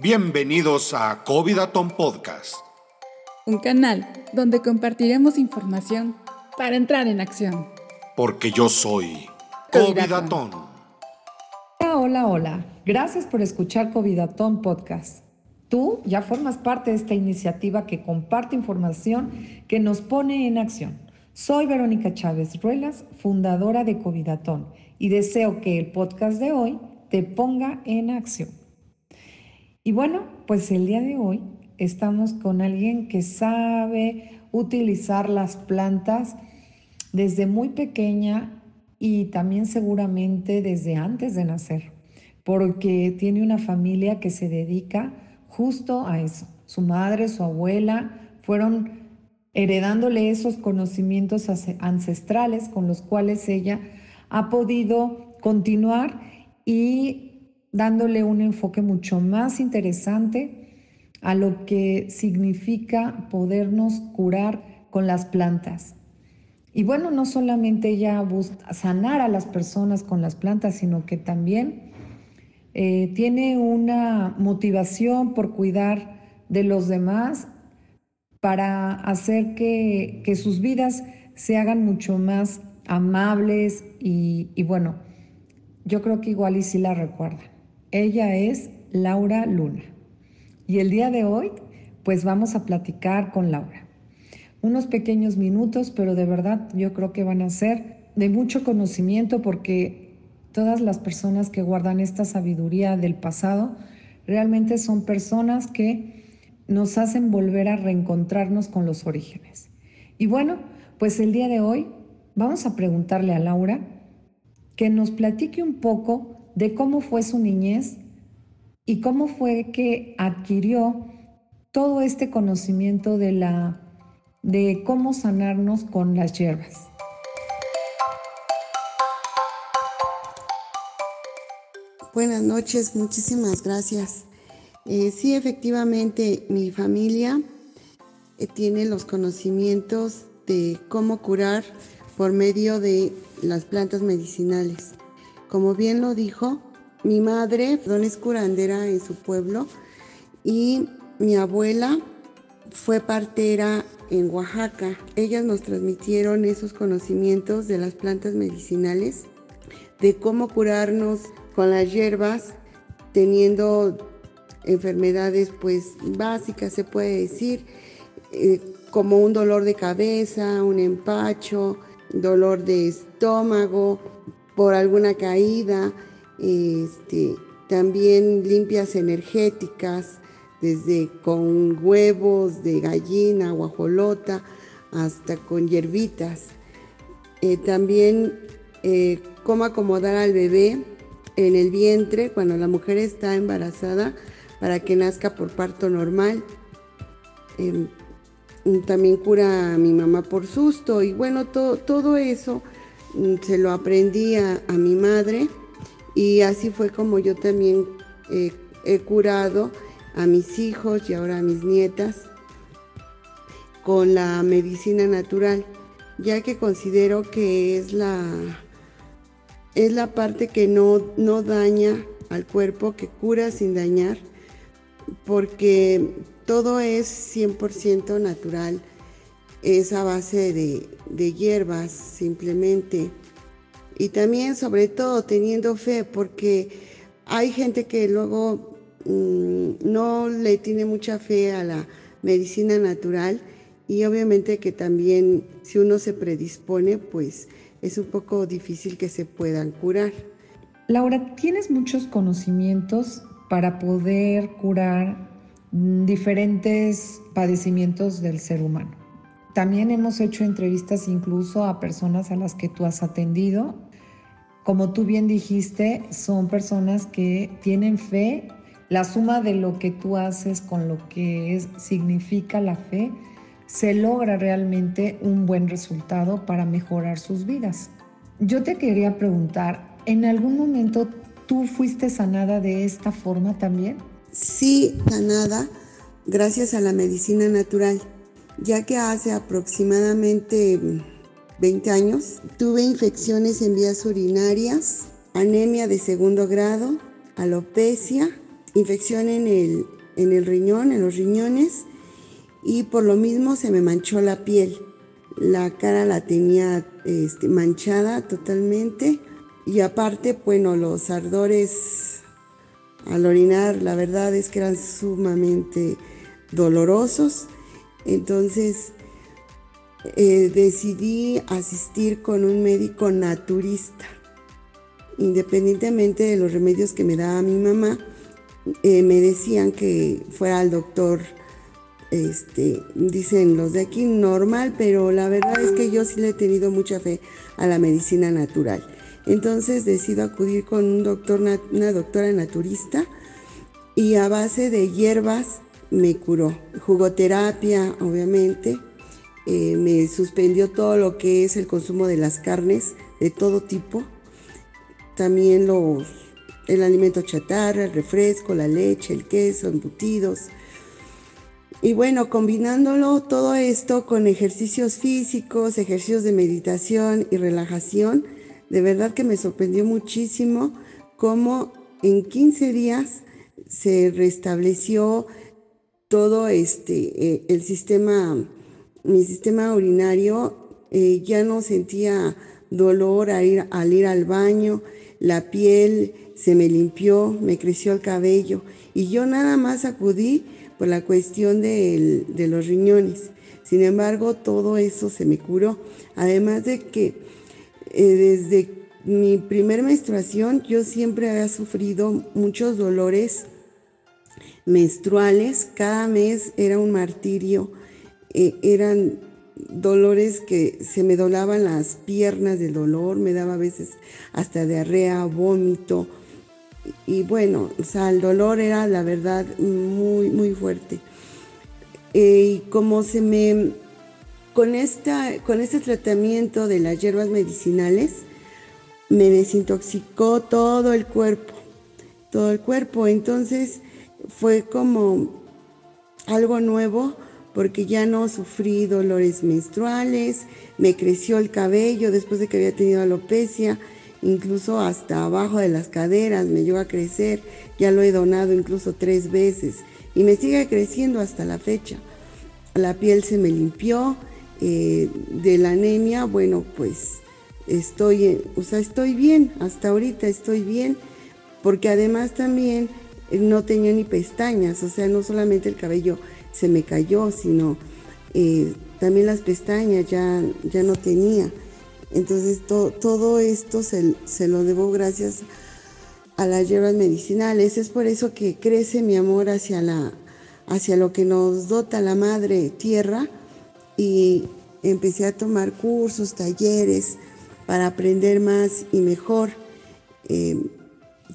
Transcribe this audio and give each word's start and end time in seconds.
Bienvenidos 0.00 0.94
a 0.94 1.24
Covidaton 1.24 1.88
Podcast. 1.88 2.54
Un 3.46 3.58
canal 3.58 4.06
donde 4.32 4.60
compartiremos 4.60 5.36
información 5.38 6.14
para 6.56 6.76
entrar 6.76 7.08
en 7.08 7.20
acción. 7.20 7.66
Porque 8.16 8.52
yo 8.52 8.68
soy 8.68 9.26
Covidaton. 9.72 10.50
Hola, 11.80 11.96
hola, 11.96 12.26
hola. 12.28 12.64
Gracias 12.86 13.26
por 13.26 13.42
escuchar 13.42 13.92
Covidaton 13.92 14.62
Podcast. 14.62 15.24
Tú 15.68 16.00
ya 16.04 16.22
formas 16.22 16.58
parte 16.58 16.92
de 16.92 16.96
esta 16.96 17.14
iniciativa 17.14 17.84
que 17.84 18.04
comparte 18.04 18.54
información 18.54 19.32
que 19.66 19.80
nos 19.80 20.00
pone 20.00 20.46
en 20.46 20.58
acción. 20.58 20.96
Soy 21.32 21.66
Verónica 21.66 22.14
Chávez 22.14 22.62
Ruelas, 22.62 23.04
fundadora 23.20 23.82
de 23.82 23.98
Covidaton, 23.98 24.68
y 25.00 25.08
deseo 25.08 25.60
que 25.60 25.76
el 25.80 25.90
podcast 25.90 26.38
de 26.38 26.52
hoy 26.52 26.78
te 27.10 27.24
ponga 27.24 27.80
en 27.84 28.10
acción. 28.10 28.67
Y 29.88 29.92
bueno, 29.92 30.24
pues 30.46 30.70
el 30.70 30.84
día 30.84 31.00
de 31.00 31.16
hoy 31.16 31.40
estamos 31.78 32.34
con 32.34 32.60
alguien 32.60 33.08
que 33.08 33.22
sabe 33.22 34.42
utilizar 34.52 35.30
las 35.30 35.56
plantas 35.56 36.36
desde 37.14 37.46
muy 37.46 37.70
pequeña 37.70 38.62
y 38.98 39.30
también 39.30 39.64
seguramente 39.64 40.60
desde 40.60 40.96
antes 40.96 41.34
de 41.34 41.46
nacer, 41.46 41.92
porque 42.44 43.16
tiene 43.18 43.42
una 43.42 43.56
familia 43.56 44.20
que 44.20 44.28
se 44.28 44.50
dedica 44.50 45.14
justo 45.48 46.06
a 46.06 46.20
eso. 46.20 46.46
Su 46.66 46.82
madre, 46.82 47.26
su 47.28 47.42
abuela 47.42 48.10
fueron 48.42 48.90
heredándole 49.54 50.28
esos 50.28 50.58
conocimientos 50.58 51.48
ancestrales 51.78 52.68
con 52.68 52.88
los 52.88 53.00
cuales 53.00 53.48
ella 53.48 53.80
ha 54.28 54.50
podido 54.50 55.38
continuar 55.40 56.20
y 56.66 57.27
dándole 57.72 58.24
un 58.24 58.40
enfoque 58.40 58.82
mucho 58.82 59.20
más 59.20 59.60
interesante 59.60 60.68
a 61.20 61.34
lo 61.34 61.66
que 61.66 62.10
significa 62.10 63.28
podernos 63.30 64.00
curar 64.14 64.86
con 64.90 65.06
las 65.06 65.26
plantas. 65.26 65.94
Y 66.72 66.84
bueno, 66.84 67.10
no 67.10 67.24
solamente 67.24 67.88
ella 67.88 68.20
busca 68.22 68.72
sanar 68.72 69.20
a 69.20 69.28
las 69.28 69.46
personas 69.46 70.02
con 70.02 70.22
las 70.22 70.36
plantas, 70.36 70.76
sino 70.76 71.06
que 71.06 71.16
también 71.16 71.90
eh, 72.74 73.12
tiene 73.14 73.58
una 73.58 74.34
motivación 74.38 75.34
por 75.34 75.54
cuidar 75.54 76.44
de 76.48 76.62
los 76.62 76.88
demás 76.88 77.48
para 78.40 78.92
hacer 78.92 79.54
que, 79.54 80.22
sus 80.36 80.60
vidas 80.60 81.02
se 81.34 81.56
hagan 81.56 81.84
mucho 81.84 82.18
más 82.18 82.60
amables 82.86 83.84
y, 83.98 84.50
y 84.54 84.62
bueno, 84.62 84.96
yo 85.84 86.02
creo 86.02 86.20
que 86.20 86.30
igual 86.30 86.56
y 86.56 86.62
sí 86.62 86.78
la 86.78 86.94
recuerdan. 86.94 87.57
Ella 87.90 88.36
es 88.36 88.68
Laura 88.92 89.46
Luna. 89.46 89.82
Y 90.66 90.80
el 90.80 90.90
día 90.90 91.10
de 91.10 91.24
hoy, 91.24 91.52
pues 92.02 92.22
vamos 92.22 92.54
a 92.54 92.66
platicar 92.66 93.32
con 93.32 93.50
Laura. 93.50 93.86
Unos 94.60 94.86
pequeños 94.86 95.38
minutos, 95.38 95.90
pero 95.90 96.14
de 96.14 96.26
verdad 96.26 96.68
yo 96.74 96.92
creo 96.92 97.14
que 97.14 97.24
van 97.24 97.40
a 97.40 97.48
ser 97.48 98.10
de 98.14 98.28
mucho 98.28 98.62
conocimiento 98.62 99.40
porque 99.40 100.18
todas 100.52 100.82
las 100.82 100.98
personas 100.98 101.48
que 101.48 101.62
guardan 101.62 101.98
esta 101.98 102.26
sabiduría 102.26 102.98
del 102.98 103.14
pasado 103.14 103.74
realmente 104.26 104.76
son 104.76 105.06
personas 105.06 105.68
que 105.68 106.24
nos 106.66 106.98
hacen 106.98 107.30
volver 107.30 107.68
a 107.68 107.76
reencontrarnos 107.76 108.68
con 108.68 108.84
los 108.84 109.06
orígenes. 109.06 109.70
Y 110.18 110.26
bueno, 110.26 110.58
pues 110.98 111.20
el 111.20 111.32
día 111.32 111.48
de 111.48 111.60
hoy 111.60 111.86
vamos 112.34 112.66
a 112.66 112.76
preguntarle 112.76 113.32
a 113.32 113.38
Laura 113.38 113.80
que 114.76 114.90
nos 114.90 115.10
platique 115.10 115.62
un 115.62 115.80
poco 115.80 116.37
de 116.58 116.74
cómo 116.74 117.00
fue 117.00 117.22
su 117.22 117.38
niñez 117.38 117.98
y 118.84 119.00
cómo 119.00 119.28
fue 119.28 119.70
que 119.72 120.16
adquirió 120.18 121.06
todo 121.70 122.00
este 122.00 122.30
conocimiento 122.30 123.16
de 123.16 123.30
la 123.30 123.80
de 124.42 124.82
cómo 124.84 125.12
sanarnos 125.12 125.84
con 125.84 126.16
las 126.16 126.32
hierbas. 126.36 126.88
Buenas 132.12 132.42
noches, 132.42 132.96
muchísimas 132.96 133.62
gracias. 133.62 134.24
Eh, 134.84 135.12
sí, 135.12 135.36
efectivamente, 135.36 136.44
mi 136.48 136.72
familia 136.72 137.40
eh, 138.38 138.48
tiene 138.52 138.84
los 138.84 139.04
conocimientos 139.04 140.24
de 140.48 140.76
cómo 140.88 141.22
curar 141.22 141.62
por 142.16 142.32
medio 142.32 142.80
de 142.80 143.12
las 143.42 143.64
plantas 143.64 144.02
medicinales. 144.02 144.94
Como 145.48 145.74
bien 145.74 146.00
lo 146.00 146.14
dijo, 146.14 146.60
mi 147.04 147.20
madre 147.20 147.80
es 147.86 148.16
curandera 148.16 148.86
en 148.86 149.00
su 149.00 149.14
pueblo 149.14 149.66
y 150.44 150.88
mi 151.18 151.36
abuela 151.36 151.98
fue 152.70 153.00
partera 153.00 153.84
en 154.10 154.30
Oaxaca. 154.30 154.98
Ellas 155.16 155.44
nos 155.44 155.62
transmitieron 155.62 156.44
esos 156.44 156.72
conocimientos 156.72 157.66
de 157.66 157.78
las 157.78 157.94
plantas 157.94 158.34
medicinales, 158.34 159.24
de 160.00 160.16
cómo 160.16 160.48
curarnos 160.48 161.20
con 161.54 161.70
las 161.70 161.90
hierbas, 161.92 162.54
teniendo 163.12 163.96
enfermedades 164.64 165.50
pues 165.60 165.94
básicas, 166.02 166.74
se 166.74 166.84
puede 166.84 167.22
decir, 167.22 167.64
eh, 168.32 168.60
como 168.90 169.18
un 169.18 169.32
dolor 169.32 169.64
de 169.64 169.74
cabeza, 169.74 170.62
un 170.62 170.78
empacho, 170.78 171.78
dolor 172.12 172.64
de 172.64 172.88
estómago, 172.88 173.98
por 174.58 174.74
alguna 174.74 175.14
caída, 175.14 175.92
este, 176.40 177.36
también 177.68 178.42
limpias 178.42 178.96
energéticas, 178.96 180.18
desde 180.60 181.08
con 181.22 181.78
huevos 181.80 182.64
de 182.64 182.80
gallina, 182.80 183.52
guajolota, 183.52 184.42
hasta 184.90 185.36
con 185.36 185.68
hierbitas. 185.68 186.46
Eh, 187.40 187.56
también 187.56 188.36
eh, 188.82 189.20
cómo 189.44 189.62
acomodar 189.62 190.16
al 190.16 190.32
bebé 190.32 190.82
en 191.36 191.54
el 191.54 191.70
vientre 191.70 192.32
cuando 192.32 192.56
la 192.56 192.66
mujer 192.66 192.98
está 192.98 193.36
embarazada 193.36 194.16
para 194.58 194.80
que 194.80 194.96
nazca 194.96 195.36
por 195.36 195.50
parto 195.50 195.88
normal. 195.88 196.42
Em, 197.58 197.86
también 198.86 199.18
cura 199.18 199.74
a 199.74 199.78
mi 199.78 199.92
mamá 199.92 200.22
por 200.22 200.48
susto 200.48 201.00
y 201.00 201.12
bueno, 201.12 201.46
todo 201.46 202.16
eso 202.16 202.60
se 203.42 203.58
lo 203.58 203.72
aprendí 203.72 204.36
a, 204.36 204.60
mi 204.72 204.94
madre 204.94 205.48
y 206.14 206.40
así 206.42 206.70
fue 206.70 206.90
como 206.90 207.18
yo 207.18 207.34
también 207.34 207.86
eh, 208.30 208.52
he 208.84 208.98
curado 209.00 209.70
a 210.14 210.26
mis 210.26 210.58
hijos 210.58 211.08
y 211.08 211.14
ahora 211.14 211.38
a 211.38 211.42
mis 211.42 211.64
nietas 211.64 212.28
con 213.84 214.14
la 214.14 214.42
medicina 214.42 215.06
natural, 215.06 215.64
ya 216.18 216.42
que 216.42 216.58
considero 216.58 217.22
que 217.22 217.78
es 217.78 217.92
la, 217.92 218.22
es 219.74 219.92
la 219.92 220.08
parte 220.08 220.48
que 220.48 220.68
no, 220.68 221.00
no 221.16 221.42
daña 221.42 222.04
al 222.28 222.44
cuerpo, 222.44 222.94
que 222.94 223.08
cura 223.08 223.50
sin 223.50 223.74
dañar, 223.74 224.18
porque 225.24 226.10
todo 226.44 226.80
es 226.80 227.08
100% 227.34 228.20
natural 228.20 228.82
es 229.68 229.92
a 229.92 230.02
base 230.02 230.54
de, 230.54 231.32
hierbas 231.34 231.92
simplemente. 231.92 233.10
Y 233.98 234.08
también 234.08 234.56
sobre 234.56 234.88
todo 234.88 235.24
teniendo 235.24 235.76
fe, 235.76 236.04
porque 236.04 236.70
hay 237.26 237.52
gente 237.52 237.84
que 237.84 238.08
luego 238.08 238.78
mm, 239.04 239.72
no 239.84 240.30
le 240.30 240.56
tiene 240.56 240.86
mucha 240.86 241.18
fe 241.18 241.52
a 241.52 241.64
la 241.64 241.86
medicina 242.22 242.78
natural 242.78 243.42
y 243.86 244.04
obviamente 244.04 244.58
que 244.58 244.72
también 244.72 245.44
si 245.62 245.78
uno 245.78 245.98
se 245.98 246.14
predispone, 246.14 246.96
pues 246.96 247.48
es 247.82 247.98
un 247.98 248.06
poco 248.06 248.46
difícil 248.46 248.96
que 248.96 249.10
se 249.10 249.26
puedan 249.26 249.72
curar. 249.72 250.12
Laura, 250.88 251.34
¿tienes 251.36 251.70
muchos 251.70 252.06
conocimientos 252.06 253.22
para 253.50 253.78
poder 253.78 254.48
curar 254.62 255.28
mm, 255.72 256.06
diferentes 256.06 257.20
padecimientos 257.34 258.22
del 258.22 258.40
ser 258.40 258.62
humano? 258.62 259.07
También 259.58 259.90
hemos 259.90 260.20
hecho 260.20 260.44
entrevistas 260.44 261.08
incluso 261.08 261.64
a 261.64 261.80
personas 261.80 262.30
a 262.30 262.36
las 262.36 262.54
que 262.54 262.68
tú 262.68 262.84
has 262.84 263.02
atendido. 263.02 263.74
Como 264.62 264.92
tú 264.92 265.04
bien 265.04 265.26
dijiste, 265.26 266.04
son 266.10 266.46
personas 266.46 267.06
que 267.06 267.50
tienen 267.60 267.98
fe. 267.98 268.46
La 268.88 269.02
suma 269.02 269.40
de 269.40 269.54
lo 269.54 269.80
que 269.80 269.90
tú 269.90 270.16
haces 270.16 270.60
con 270.60 270.86
lo 270.86 271.08
que 271.08 271.60
significa 271.76 272.60
la 272.60 272.76
fe, 272.76 273.10
se 273.66 273.94
logra 273.94 274.36
realmente 274.36 275.18
un 275.22 275.44
buen 275.44 275.68
resultado 275.68 276.46
para 276.46 276.64
mejorar 276.64 277.18
sus 277.18 277.44
vidas. 277.44 277.90
Yo 278.38 278.62
te 278.62 278.76
quería 278.76 279.18
preguntar, 279.18 279.96
¿en 280.06 280.24
algún 280.24 280.56
momento 280.56 281.08
tú 281.46 281.66
fuiste 281.66 282.10
sanada 282.10 282.60
de 282.60 282.84
esta 282.84 283.10
forma 283.10 283.58
también? 283.58 283.96
Sí, 284.30 284.96
sanada 285.10 285.68
gracias 286.26 286.74
a 286.74 286.80
la 286.80 286.92
medicina 286.92 287.48
natural 287.48 288.00
ya 288.62 288.84
que 288.84 288.96
hace 288.96 289.32
aproximadamente 289.32 290.80
20 291.60 291.90
años 291.90 292.40
tuve 292.58 292.82
infecciones 292.82 293.62
en 293.62 293.74
vías 293.74 294.04
urinarias, 294.04 295.06
anemia 295.34 295.88
de 295.88 295.98
segundo 295.98 296.48
grado, 296.48 296.98
alopecia 297.36 298.30
infección 298.74 299.28
en 299.28 299.46
el, 299.46 299.86
en 300.16 300.32
el 300.32 300.46
riñón, 300.46 300.92
en 300.92 301.02
los 301.02 301.16
riñones, 301.16 301.84
y 302.62 302.84
por 302.84 303.04
lo 303.04 303.16
mismo 303.16 303.56
se 303.56 303.70
me 303.70 303.80
manchó 303.80 304.20
la 304.20 304.44
piel. 304.44 304.78
La 305.36 305.70
cara 305.70 306.04
la 306.04 306.26
tenía 306.26 306.84
este, 307.04 307.48
manchada 307.48 308.26
totalmente 308.26 309.20
y 309.66 309.80
aparte, 309.80 310.36
bueno, 310.44 310.76
los 310.76 311.10
ardores 311.10 312.20
al 313.06 313.24
orinar, 313.24 313.80
la 313.80 313.94
verdad 313.94 314.34
es 314.34 314.48
que 314.48 314.58
eran 314.58 314.76
sumamente 314.76 315.96
dolorosos. 316.50 317.46
Entonces 318.08 318.92
eh, 320.16 320.50
decidí 320.54 321.42
asistir 321.48 322.22
con 322.22 322.44
un 322.44 322.62
médico 322.62 323.10
naturista. 323.10 324.06
Independientemente 325.18 326.22
de 326.22 326.36
los 326.36 326.52
remedios 326.52 326.92
que 326.92 327.04
me 327.04 327.16
daba 327.16 327.42
mi 327.42 327.56
mamá, 327.56 327.98
eh, 328.82 329.02
me 329.02 329.20
decían 329.20 329.72
que 329.72 330.22
fuera 330.30 330.60
al 330.60 330.70
doctor, 330.70 331.20
este, 332.10 332.82
dicen 332.94 333.56
los 333.56 333.74
de 333.74 333.80
aquí 333.80 334.04
normal, 334.04 334.74
pero 334.78 335.12
la 335.12 335.28
verdad 335.28 335.60
es 335.60 335.72
que 335.72 335.90
yo 335.90 336.04
sí 336.04 336.20
le 336.20 336.30
he 336.30 336.34
tenido 336.34 336.70
mucha 336.70 337.00
fe 337.00 337.20
a 337.58 337.66
la 337.66 337.78
medicina 337.78 338.30
natural. 338.30 338.82
Entonces 339.26 339.84
decido 339.84 340.24
acudir 340.24 340.64
con 340.64 340.84
un 340.84 341.02
doctor, 341.02 341.40
una 341.72 341.92
doctora 341.92 342.32
naturista 342.32 343.04
y 343.94 344.14
a 344.14 344.28
base 344.28 344.70
de 344.70 344.90
hierbas 344.90 345.60
me 345.90 346.16
curó. 346.16 346.56
Jugoterapia, 346.80 347.94
obviamente, 348.00 348.78
eh, 349.46 349.76
me 349.76 350.06
suspendió 350.08 350.70
todo 350.70 350.96
lo 350.96 351.16
que 351.18 351.44
es 351.44 351.56
el 351.56 351.66
consumo 351.66 352.06
de 352.06 352.16
las 352.16 352.38
carnes 352.38 352.94
de 353.20 353.30
todo 353.30 353.62
tipo, 353.62 354.04
también 355.16 355.66
los, 355.66 356.06
el 356.68 356.82
alimento 356.82 357.22
chatarra, 357.22 357.84
el 357.84 357.92
refresco, 357.92 358.54
la 358.54 358.68
leche, 358.68 359.14
el 359.14 359.26
queso, 359.26 359.68
embutidos. 359.68 360.48
Y 361.80 361.92
bueno, 361.92 362.28
combinándolo 362.28 363.22
todo 363.22 363.54
esto 363.54 364.04
con 364.04 364.26
ejercicios 364.26 364.96
físicos, 364.96 365.78
ejercicios 365.78 366.24
de 366.24 366.32
meditación 366.32 367.26
y 367.30 367.36
relajación, 367.36 368.26
de 368.68 368.82
verdad 368.82 369.14
que 369.14 369.24
me 369.24 369.36
sorprendió 369.36 369.84
muchísimo 369.84 370.72
cómo 371.16 371.72
en 372.02 372.22
15 372.22 372.72
días 372.72 373.22
se 373.68 374.12
restableció 374.14 375.26
todo 376.08 376.48
este, 376.48 376.94
eh, 377.34 377.42
el 377.48 377.62
sistema, 377.62 378.48
mi 379.04 379.24
sistema 379.24 379.74
urinario, 379.74 380.56
eh, 380.90 381.22
ya 381.22 381.44
no 381.44 381.60
sentía 381.60 382.34
dolor 382.70 383.30
al 383.30 383.44
ir, 383.92 384.06
al 384.06 384.24
baño, 384.24 384.82
la 385.20 385.50
piel 385.50 386.14
se 386.34 386.54
me 386.54 386.68
limpió, 386.68 387.36
me 387.40 387.58
creció 387.58 387.92
el 387.92 388.00
cabello 388.00 388.62
y 388.94 389.08
yo 389.08 389.26
nada 389.26 389.56
más 389.56 389.84
acudí 389.84 390.44
por 390.78 390.88
la 390.88 391.04
cuestión 391.04 391.60
de, 391.60 392.24
de 392.28 392.48
los 392.48 392.66
riñones. 392.66 393.30
Sin 393.64 393.82
embargo, 393.82 394.32
todo 394.32 394.78
eso 394.78 395.10
se 395.10 395.26
me 395.26 395.36
curó. 395.36 395.78
Además 396.16 396.64
de 396.64 396.78
que 396.78 397.14
eh, 397.90 398.02
desde 398.02 398.68
mi 399.04 399.36
primer 399.36 399.82
menstruación 399.82 400.62
yo 400.62 400.84
siempre 400.84 401.28
había 401.28 401.48
sufrido 401.48 402.24
muchos 402.34 402.78
dolores 402.78 403.44
menstruales, 404.68 405.70
cada 405.74 406.06
mes 406.08 406.52
era 406.58 406.78
un 406.78 406.90
martirio, 406.90 407.72
eh, 408.34 408.54
eran 408.62 409.18
dolores 409.56 410.40
que 410.40 410.78
se 410.84 411.02
me 411.02 411.16
dolaban 411.16 411.64
las 411.64 411.96
piernas 412.04 412.58
del 412.58 412.74
dolor, 412.74 413.16
me 413.16 413.32
daba 413.32 413.54
a 413.54 413.56
veces 413.56 413.92
hasta 414.32 414.66
diarrea, 414.66 415.24
vómito. 415.24 416.06
Y 417.06 417.22
bueno, 417.22 417.70
o 417.78 417.84
sea, 417.84 418.10
el 418.10 418.20
dolor 418.20 418.60
era 418.60 418.86
la 418.86 419.02
verdad 419.02 419.46
muy, 419.58 420.30
muy 420.30 420.54
fuerte. 420.54 421.00
Eh, 422.12 422.60
y 422.62 422.70
como 422.70 423.02
se 423.02 423.22
me, 423.22 423.72
con, 424.52 424.74
esta, 424.74 425.42
con 425.44 425.60
este 425.60 425.80
tratamiento 425.80 426.68
de 426.68 426.80
las 426.80 427.00
hierbas 427.00 427.28
medicinales, 427.28 428.22
me 429.08 429.30
desintoxicó 429.30 430.42
todo 430.42 430.92
el 430.92 431.06
cuerpo, 431.06 431.54
todo 432.30 432.52
el 432.52 432.60
cuerpo. 432.60 433.06
Entonces, 433.06 433.80
fue 434.28 434.62
como 434.62 435.30
algo 436.26 436.60
nuevo 436.60 437.14
porque 437.54 437.86
ya 437.86 438.06
no 438.06 438.28
sufrí 438.28 438.86
dolores 438.86 439.42
menstruales, 439.42 440.42
me 440.76 440.94
creció 440.94 441.38
el 441.38 441.50
cabello 441.50 442.12
después 442.12 442.38
de 442.38 442.46
que 442.46 442.58
había 442.58 442.76
tenido 442.76 443.02
alopecia, 443.02 443.78
incluso 444.22 444.78
hasta 444.78 445.24
abajo 445.24 445.58
de 445.58 445.68
las 445.68 445.88
caderas 445.88 446.46
me 446.46 446.62
llegó 446.62 446.78
a 446.78 446.86
crecer, 446.86 447.40
ya 447.78 447.90
lo 447.90 448.02
he 448.02 448.12
donado 448.12 448.52
incluso 448.52 448.92
tres 448.92 449.30
veces 449.30 449.76
y 450.14 450.22
me 450.22 450.36
sigue 450.36 450.68
creciendo 450.68 451.20
hasta 451.20 451.44
la 451.44 451.58
fecha. 451.58 451.98
La 452.74 452.94
piel 452.94 453.24
se 453.24 453.38
me 453.38 453.48
limpió, 453.48 454.16
eh, 454.60 455.08
de 455.30 455.58
la 455.58 455.70
anemia, 455.70 456.24
bueno, 456.24 456.64
pues 456.76 457.18
estoy, 457.66 458.42
o 458.56 458.62
sea, 458.62 458.80
estoy 458.80 459.14
bien, 459.14 459.52
hasta 459.60 459.88
ahorita 459.88 460.26
estoy 460.26 460.62
bien, 460.62 460.96
porque 461.62 461.88
además 461.88 462.34
también 462.34 462.88
no 463.32 463.64
tenía 463.64 463.92
ni 463.92 464.04
pestañas, 464.04 464.82
o 464.82 464.88
sea, 464.88 465.08
no 465.08 465.22
solamente 465.22 465.68
el 465.68 465.76
cabello 465.76 466.18
se 466.52 466.68
me 466.68 466.82
cayó, 466.82 467.30
sino 467.30 467.76
eh, 468.34 468.72
también 469.00 469.26
las 469.26 469.40
pestañas 469.40 470.06
ya, 470.06 470.42
ya 470.64 470.82
no 470.82 470.94
tenía. 470.94 471.52
Entonces 472.10 472.66
todo 472.66 473.38
esto 473.38 473.82
se, 473.82 474.14
se, 474.24 474.48
lo 474.48 474.64
debo 474.64 474.90
gracias 474.90 475.40
a 476.36 476.46
las 476.46 476.68
hierbas 476.68 476.94
medicinales. 476.94 477.76
Es 477.76 477.90
por 477.90 478.06
eso 478.06 478.32
que 478.32 478.56
crece 478.56 479.02
mi 479.02 479.16
amor 479.16 479.50
hacia, 479.50 479.82
la, 479.82 480.12
hacia 480.66 480.96
lo 480.96 481.12
que 481.12 481.24
nos 481.24 481.68
dota 481.68 482.00
la 482.00 482.14
madre 482.14 482.70
tierra 482.70 483.28
y 483.96 484.44
empecé 484.82 485.26
a 485.26 485.36
tomar 485.36 485.72
cursos, 485.72 486.34
talleres 486.34 487.18
para 487.66 487.88
aprender 487.88 488.40
más 488.40 488.86
y 488.90 489.00
mejor. 489.00 489.50
Eh, 490.30 490.56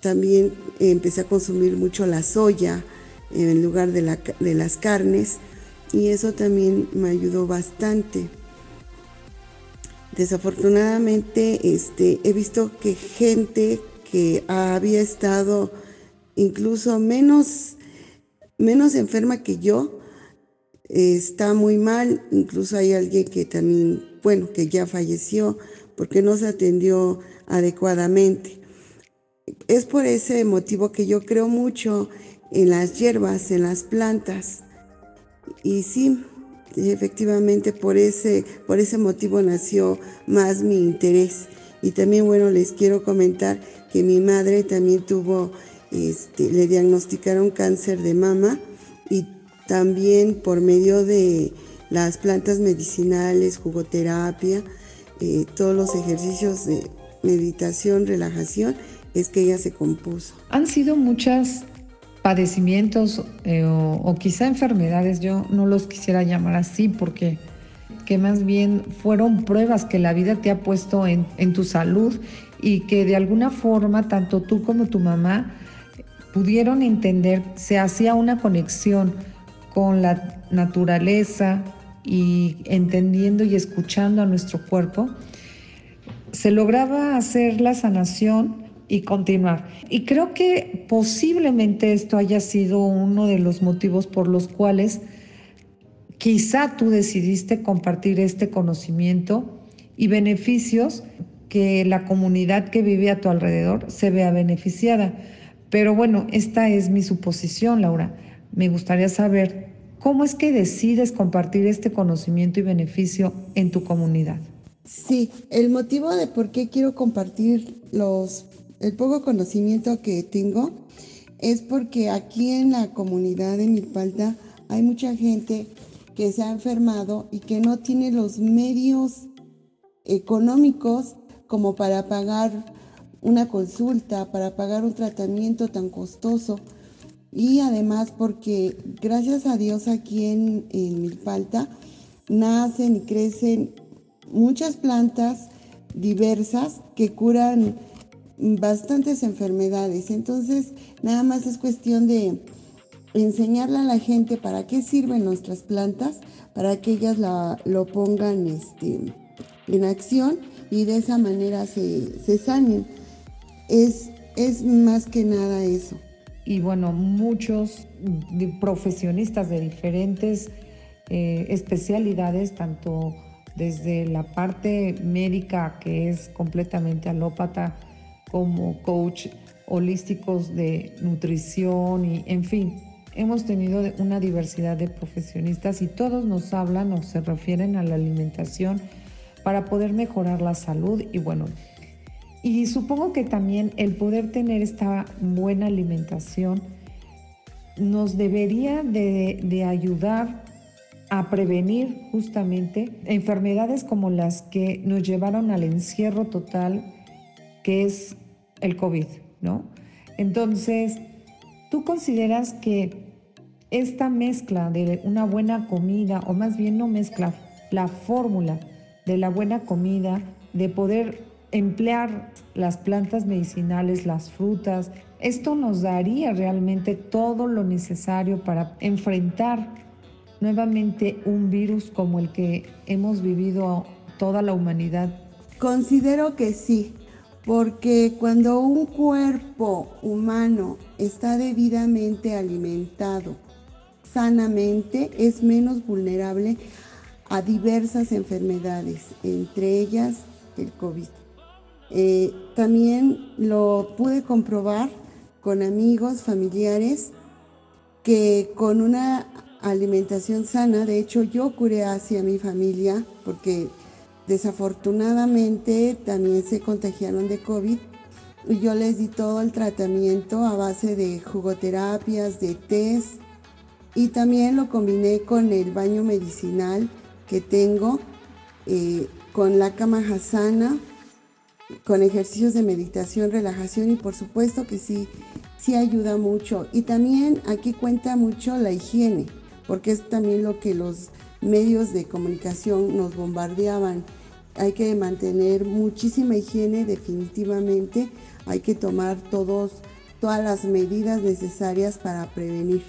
también 0.04 0.54
empecé 0.80 1.22
a 1.22 1.24
consumir 1.24 1.78
mucho 1.78 2.06
la 2.06 2.22
soya 2.22 2.84
en 3.32 3.64
lugar 3.64 3.92
de, 3.92 4.02
las 4.02 4.78
carnes 4.78 5.38
y 5.94 6.10
eso 6.10 6.34
también 6.34 6.90
me 6.92 7.10
ayudó 7.10 7.48
bastante. 7.48 8.30
Desafortunadamente 10.16 11.74
este, 11.74 12.20
he 12.24 12.34
visto 12.34 12.70
que 12.80 12.94
gente 12.94 13.80
que 14.12 14.44
había 14.48 15.02
estado 15.02 15.72
incluso 16.36 17.00
menos, 17.00 17.78
menos 18.58 18.96
enferma 18.96 19.42
que 19.42 19.58
yo 19.58 20.00
está 20.90 21.54
muy 21.54 21.78
mal, 21.78 22.24
incluso 22.30 22.78
hay 22.78 22.94
alguien 22.94 23.24
que 23.26 23.46
también, 23.46 24.04
bueno, 24.22 24.52
que 24.52 24.68
ya 24.68 24.86
falleció 24.86 25.58
porque 25.96 26.22
no 26.22 26.36
se 26.36 26.48
atendió 26.48 27.20
adecuadamente. 27.48 28.63
Es 29.68 29.86
por 29.86 30.06
ese 30.06 30.44
motivo 30.46 30.92
que 30.92 31.06
yo 31.06 31.26
creo 31.26 31.48
mucho 31.48 32.10
en 32.52 32.70
las 32.70 33.00
hierbas, 33.00 33.52
en 33.52 33.64
las 33.64 33.84
plantas. 33.84 34.64
Y 35.64 35.84
sí, 35.84 36.24
efectivamente 36.76 37.74
por 37.74 37.98
ese, 37.98 38.46
por 38.68 38.80
ese 38.80 38.98
motivo 38.98 39.42
nació 39.42 40.00
más 40.28 40.62
mi 40.62 40.78
interés. 40.78 41.48
Y 41.82 41.92
también, 41.92 42.26
bueno, 42.26 42.50
les 42.50 42.72
quiero 42.72 43.04
comentar 43.04 43.60
que 43.92 44.04
mi 44.04 44.20
madre 44.20 44.64
también 44.64 45.06
tuvo, 45.06 45.52
este, 45.92 46.50
le 46.52 46.68
diagnosticaron 46.68 47.52
cáncer 47.52 48.02
de 48.02 48.14
mama 48.14 48.60
y 49.10 49.28
también 49.68 50.36
por 50.36 50.62
medio 50.62 51.06
de 51.06 51.54
las 51.90 52.18
plantas 52.18 52.60
medicinales, 52.60 53.58
jugoterapia, 53.58 54.64
eh, 55.20 55.46
todos 55.56 55.76
los 55.76 55.94
ejercicios 55.96 56.66
de 56.66 56.90
meditación, 57.22 58.08
relajación, 58.08 58.76
es 59.14 59.30
que 59.30 59.42
ella 59.42 59.58
se 59.58 59.72
compuso. 59.72 60.36
Han 60.50 60.68
sido 60.68 60.96
muchos 60.96 61.64
padecimientos 62.22 63.24
eh, 63.44 63.64
o, 63.66 64.16
quizá 64.18 64.48
enfermedades, 64.48 65.20
yo 65.20 65.46
no 65.50 65.66
los 65.66 65.88
quisiera 65.88 66.24
llamar 66.24 66.56
así 66.56 66.88
porque 66.88 67.38
que 68.06 68.18
más 68.18 68.46
bien 68.46 68.84
fueron 69.02 69.46
pruebas 69.46 69.86
que 69.86 70.00
la 70.00 70.14
vida 70.14 70.36
te 70.36 70.52
ha 70.52 70.60
puesto 70.60 71.06
en 71.08 71.54
tu 71.54 71.64
salud 71.64 72.20
y 72.62 72.82
que 72.82 73.06
de 73.06 73.16
alguna 73.16 73.50
forma 73.50 74.08
tanto 74.08 74.42
tú 74.42 74.64
como 74.64 74.88
tu 74.88 75.00
mamá 75.00 75.54
pudieron 76.34 76.82
entender, 76.82 77.44
se 77.56 77.78
hacía 77.78 78.16
una 78.16 78.40
conexión 78.40 79.14
con 79.74 80.02
la 80.02 80.42
naturaleza 80.50 81.62
y 82.04 82.58
entendiendo 82.66 83.44
y 83.44 83.56
escuchando 83.56 84.22
a 84.22 84.26
nuestro 84.26 84.66
cuerpo, 84.66 85.10
se 86.32 86.52
lograba 86.52 87.16
hacer 87.16 87.62
la 87.62 87.74
sanación 87.76 88.63
y 88.88 89.02
continuar. 89.02 89.68
Y 89.90 90.06
creo 90.06 90.34
que 90.34 90.86
posiblemente 90.88 91.94
esto 91.94 92.18
haya 92.18 92.40
sido 92.40 92.86
uno 92.86 93.28
de 93.28 93.40
los 93.40 93.62
motivos 93.62 94.08
por 94.08 94.28
los 94.28 94.48
cuales 94.48 95.02
quizá 96.18 96.78
tú 96.78 96.90
decidiste 96.90 97.62
compartir 97.62 98.20
este 98.20 98.50
conocimiento 98.50 99.60
y 99.98 100.08
beneficios 100.08 101.04
que 101.50 101.86
la 101.86 102.06
comunidad 102.06 102.70
que 102.70 102.82
vive 102.82 103.12
a 103.12 103.22
tu 103.22 103.30
alrededor 103.30 103.92
se 103.92 104.10
vea 104.10 104.32
beneficiada. 104.32 105.14
Pero 105.70 105.96
bueno, 105.96 106.28
esta 106.32 106.70
es 106.70 106.90
mi 106.90 107.04
suposición, 107.04 107.82
Laura. 107.82 108.16
Me 108.52 108.70
gustaría 108.70 109.10
saber 109.10 109.68
cómo 110.00 110.24
es 110.24 110.36
que 110.36 110.52
decides 110.52 111.12
compartir 111.12 111.66
este 111.68 111.92
conocimiento 111.92 112.60
y 112.60 112.64
beneficio 112.64 113.34
en 113.56 113.72
tu 113.72 113.84
comunidad. 113.84 114.38
Sí, 114.86 115.32
el 115.50 115.70
motivo 115.70 116.14
de 116.14 116.28
por 116.28 116.52
qué 116.52 116.70
quiero 116.70 116.94
compartir 116.94 117.82
los, 117.92 118.46
el 118.84 118.98
poco 118.98 119.24
conocimiento 119.24 120.02
que 120.02 120.24
tengo 120.24 120.72
es 121.40 121.62
porque 121.62 122.10
aquí 122.10 122.52
en 122.52 122.72
la 122.72 122.94
comunidad 122.94 123.58
de 123.58 123.68
Milpalta 123.68 124.36
hay 124.68 124.84
mucha 124.84 125.16
gente 125.16 125.68
que 126.16 126.34
se 126.34 126.44
ha 126.44 126.52
enfermado 126.52 127.30
y 127.32 127.40
que 127.40 127.62
no 127.62 127.80
tiene 127.80 128.12
los 128.12 128.40
medios 128.40 129.30
económicos 130.04 131.16
como 131.48 131.76
para 131.76 132.10
pagar 132.10 132.52
una 133.22 133.48
consulta, 133.48 134.34
para 134.34 134.58
pagar 134.58 134.84
un 134.84 134.94
tratamiento 134.94 135.70
tan 135.70 135.88
costoso. 135.88 136.60
Y 137.32 137.62
además 137.62 138.12
porque 138.16 138.76
gracias 139.02 139.46
a 139.46 139.56
Dios 139.56 139.88
aquí 139.88 140.26
en, 140.26 140.66
en 140.72 141.02
Milpalta 141.02 141.70
nacen 142.28 142.98
y 142.98 143.00
crecen 143.02 143.76
muchas 144.30 144.76
plantas 144.76 145.48
diversas 145.96 146.82
que 146.96 147.14
curan 147.14 147.76
bastantes 148.60 149.24
enfermedades. 149.24 150.12
Entonces, 150.12 150.74
nada 151.02 151.24
más 151.24 151.46
es 151.48 151.58
cuestión 151.58 152.08
de 152.08 152.40
enseñarle 153.14 153.78
a 153.80 153.84
la 153.84 154.00
gente 154.00 154.38
para 154.38 154.68
qué 154.68 154.82
sirven 154.82 155.24
nuestras 155.24 155.60
plantas, 155.60 156.20
para 156.54 156.82
que 156.82 156.92
ellas 156.92 157.18
lo 157.18 157.86
pongan 157.86 158.48
este, 158.48 159.14
en 159.68 159.84
acción 159.84 160.40
y 160.70 160.86
de 160.86 160.98
esa 160.98 161.18
manera 161.18 161.66
se, 161.66 162.20
se 162.20 162.38
sanen. 162.38 162.86
Es, 163.70 164.10
es 164.36 164.64
más 164.64 165.06
que 165.06 165.24
nada 165.24 165.64
eso. 165.64 165.98
Y 166.46 166.60
bueno, 166.60 166.92
muchos 166.92 167.88
profesionistas 168.60 169.50
de 169.50 169.62
diferentes 169.62 170.50
eh, 171.10 171.46
especialidades, 171.50 172.54
tanto 172.56 173.16
desde 173.56 174.06
la 174.08 174.24
parte 174.24 174.96
médica 175.04 175.78
que 175.80 176.10
es 176.10 176.30
completamente 176.30 177.08
alópata, 177.08 177.76
como 178.34 178.82
coach 178.82 179.28
holísticos 179.68 180.56
de 180.56 180.92
nutrición 181.02 182.04
y 182.04 182.24
en 182.26 182.44
fin, 182.44 182.82
hemos 183.14 183.46
tenido 183.46 183.84
una 184.00 184.20
diversidad 184.20 184.76
de 184.76 184.88
profesionistas 184.88 185.84
y 185.84 185.88
todos 185.88 186.26
nos 186.26 186.52
hablan 186.52 186.94
o 186.94 187.04
se 187.04 187.22
refieren 187.22 187.76
a 187.76 187.84
la 187.84 187.94
alimentación 187.94 188.82
para 189.44 189.66
poder 189.66 189.94
mejorar 189.94 190.42
la 190.42 190.56
salud 190.56 191.04
y 191.12 191.20
bueno, 191.20 191.46
y 192.42 192.66
supongo 192.66 193.14
que 193.14 193.24
también 193.24 193.72
el 193.78 193.98
poder 193.98 194.32
tener 194.32 194.64
esta 194.64 195.06
buena 195.22 195.68
alimentación 195.68 196.60
nos 197.78 198.18
debería 198.18 198.82
de, 198.82 199.42
de 199.44 199.64
ayudar 199.64 200.44
a 201.12 201.30
prevenir 201.30 202.08
justamente 202.12 202.90
enfermedades 203.06 203.84
como 203.84 204.10
las 204.10 204.42
que 204.42 204.82
nos 204.84 205.04
llevaron 205.04 205.52
al 205.52 205.62
encierro 205.62 206.26
total, 206.26 206.84
que 207.62 207.84
es 207.84 208.18
el 208.64 208.76
COVID, 208.76 209.06
¿no? 209.42 209.64
Entonces, 210.18 211.00
¿tú 211.70 211.84
consideras 211.84 212.54
que 212.54 213.04
esta 213.70 214.10
mezcla 214.10 214.70
de 214.70 215.02
una 215.04 215.26
buena 215.26 215.68
comida, 215.68 216.22
o 216.28 216.34
más 216.34 216.58
bien 216.58 216.78
no 216.78 216.88
mezcla, 216.88 217.34
la 217.72 217.88
fórmula 217.88 218.60
de 219.06 219.18
la 219.18 219.30
buena 219.30 219.62
comida, 219.62 220.22
de 220.54 220.70
poder 220.70 221.24
emplear 221.52 222.32
las 222.56 222.78
plantas 222.78 223.26
medicinales, 223.26 224.06
las 224.06 224.32
frutas, 224.32 224.92
esto 225.20 225.56
nos 225.56 225.82
daría 225.82 226.34
realmente 226.34 226.96
todo 226.96 227.48
lo 227.48 227.64
necesario 227.64 228.44
para 228.44 228.76
enfrentar 228.80 229.68
nuevamente 230.40 231.20
un 231.26 231.50
virus 231.50 231.90
como 231.90 232.20
el 232.20 232.32
que 232.32 232.66
hemos 232.86 233.22
vivido 233.22 233.86
toda 234.20 234.42
la 234.42 234.54
humanidad? 234.54 235.10
Considero 235.58 236.36
que 236.36 236.54
sí, 236.54 236.94
porque 237.46 238.16
cuando 238.20 238.60
un 238.60 238.86
cuerpo 238.86 239.90
humano 240.02 240.78
está 240.98 241.38
debidamente 241.38 242.36
alimentado, 242.36 243.36
sanamente 244.14 245.12
es 245.18 245.44
menos 245.44 245.86
vulnerable 245.86 246.58
a 247.30 247.42
diversas 247.42 248.12
enfermedades, 248.12 249.02
entre 249.24 249.80
ellas 249.80 250.18
el 250.58 250.72
COVID. 250.72 251.08
Eh, 251.90 252.32
también 252.56 253.34
lo 253.38 253.96
pude 253.98 254.24
comprobar 254.24 254.90
con 255.42 255.62
amigos, 255.62 256.22
familiares, 256.22 257.12
que 258.04 258.52
con 258.56 258.82
una 258.82 259.28
alimentación 259.62 260.46
sana, 260.46 260.86
de 260.86 261.00
hecho 261.00 261.24
yo 261.24 261.56
curé 261.56 261.84
hacia 261.84 262.24
mi 262.24 262.38
familia 262.38 263.06
porque 263.24 263.70
desafortunadamente 264.28 265.98
también 266.06 266.44
se 266.44 266.60
contagiaron 266.60 267.28
de 267.28 267.42
COVID 267.42 267.78
y 268.48 268.60
yo 268.60 268.74
les 268.74 268.98
di 268.98 269.08
todo 269.08 269.42
el 269.42 269.52
tratamiento 269.52 270.44
a 270.44 270.56
base 270.56 270.96
de 270.96 271.22
jugoterapias, 271.22 272.40
de 272.40 272.56
test, 272.56 273.22
y 273.96 274.08
también 274.08 274.56
lo 274.56 274.70
combiné 274.70 275.22
con 275.22 275.52
el 275.52 275.72
baño 275.72 276.04
medicinal 276.04 276.90
que 277.28 277.42
tengo, 277.42 278.00
eh, 278.66 279.08
con 279.32 279.60
la 279.60 279.76
cama 279.76 280.02
con 281.84 282.04
ejercicios 282.04 282.54
de 282.54 282.64
meditación, 282.64 283.32
relajación 283.32 283.92
y 283.92 283.96
por 283.96 284.14
supuesto 284.14 284.66
que 284.66 284.78
sí, 284.78 285.08
sí 285.58 285.76
ayuda 285.76 286.18
mucho. 286.18 286.68
Y 286.72 286.84
también 286.84 287.42
aquí 287.48 287.74
cuenta 287.74 288.16
mucho 288.16 288.58
la 288.58 288.72
higiene, 288.72 289.28
porque 289.68 289.92
es 289.92 290.10
también 290.10 290.44
lo 290.44 290.60
que 290.60 290.74
los 290.74 291.10
medios 291.42 291.94
de 291.94 292.06
comunicación 292.06 292.96
nos 292.98 293.16
bombardeaban. 293.16 294.04
Hay 294.56 294.74
que 294.74 294.96
mantener 294.96 295.66
muchísima 295.66 296.36
higiene 296.36 296.86
definitivamente, 296.86 298.10
hay 298.46 298.60
que 298.60 298.76
tomar 298.76 299.18
todos, 299.30 299.72
todas 300.20 300.44
las 300.44 300.64
medidas 300.66 301.22
necesarias 301.22 301.98
para 301.98 302.26
prevenir. 302.28 302.84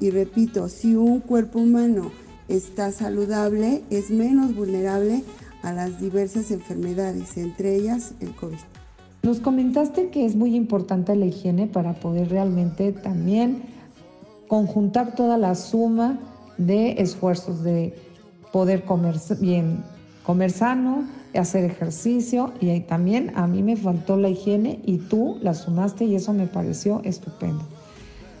Y 0.00 0.10
repito, 0.10 0.68
si 0.68 0.94
un 0.94 1.20
cuerpo 1.20 1.58
humano 1.58 2.10
está 2.48 2.92
saludable, 2.92 3.82
es 3.90 4.10
menos 4.10 4.54
vulnerable 4.54 5.22
a 5.62 5.72
las 5.72 6.00
diversas 6.00 6.50
enfermedades, 6.50 7.36
entre 7.36 7.76
ellas 7.76 8.14
el 8.20 8.34
COVID. 8.34 8.58
Nos 9.22 9.40
comentaste 9.40 10.10
que 10.10 10.24
es 10.24 10.36
muy 10.36 10.54
importante 10.54 11.16
la 11.16 11.26
higiene 11.26 11.66
para 11.66 11.94
poder 11.94 12.28
realmente 12.28 12.92
también 12.92 13.75
conjuntar 14.48 15.14
toda 15.14 15.38
la 15.38 15.54
suma 15.54 16.18
de 16.58 16.92
esfuerzos 16.92 17.62
de 17.62 17.94
poder 18.52 18.84
comer 18.84 19.16
bien, 19.40 19.84
comer 20.24 20.50
sano, 20.50 21.04
hacer 21.38 21.64
ejercicio 21.64 22.52
y 22.60 22.80
también 22.80 23.32
a 23.34 23.46
mí 23.46 23.62
me 23.62 23.76
faltó 23.76 24.16
la 24.16 24.28
higiene 24.28 24.80
y 24.84 24.98
tú 24.98 25.38
la 25.42 25.54
sumaste 25.54 26.04
y 26.04 26.14
eso 26.14 26.32
me 26.32 26.46
pareció 26.46 27.00
estupendo. 27.04 27.62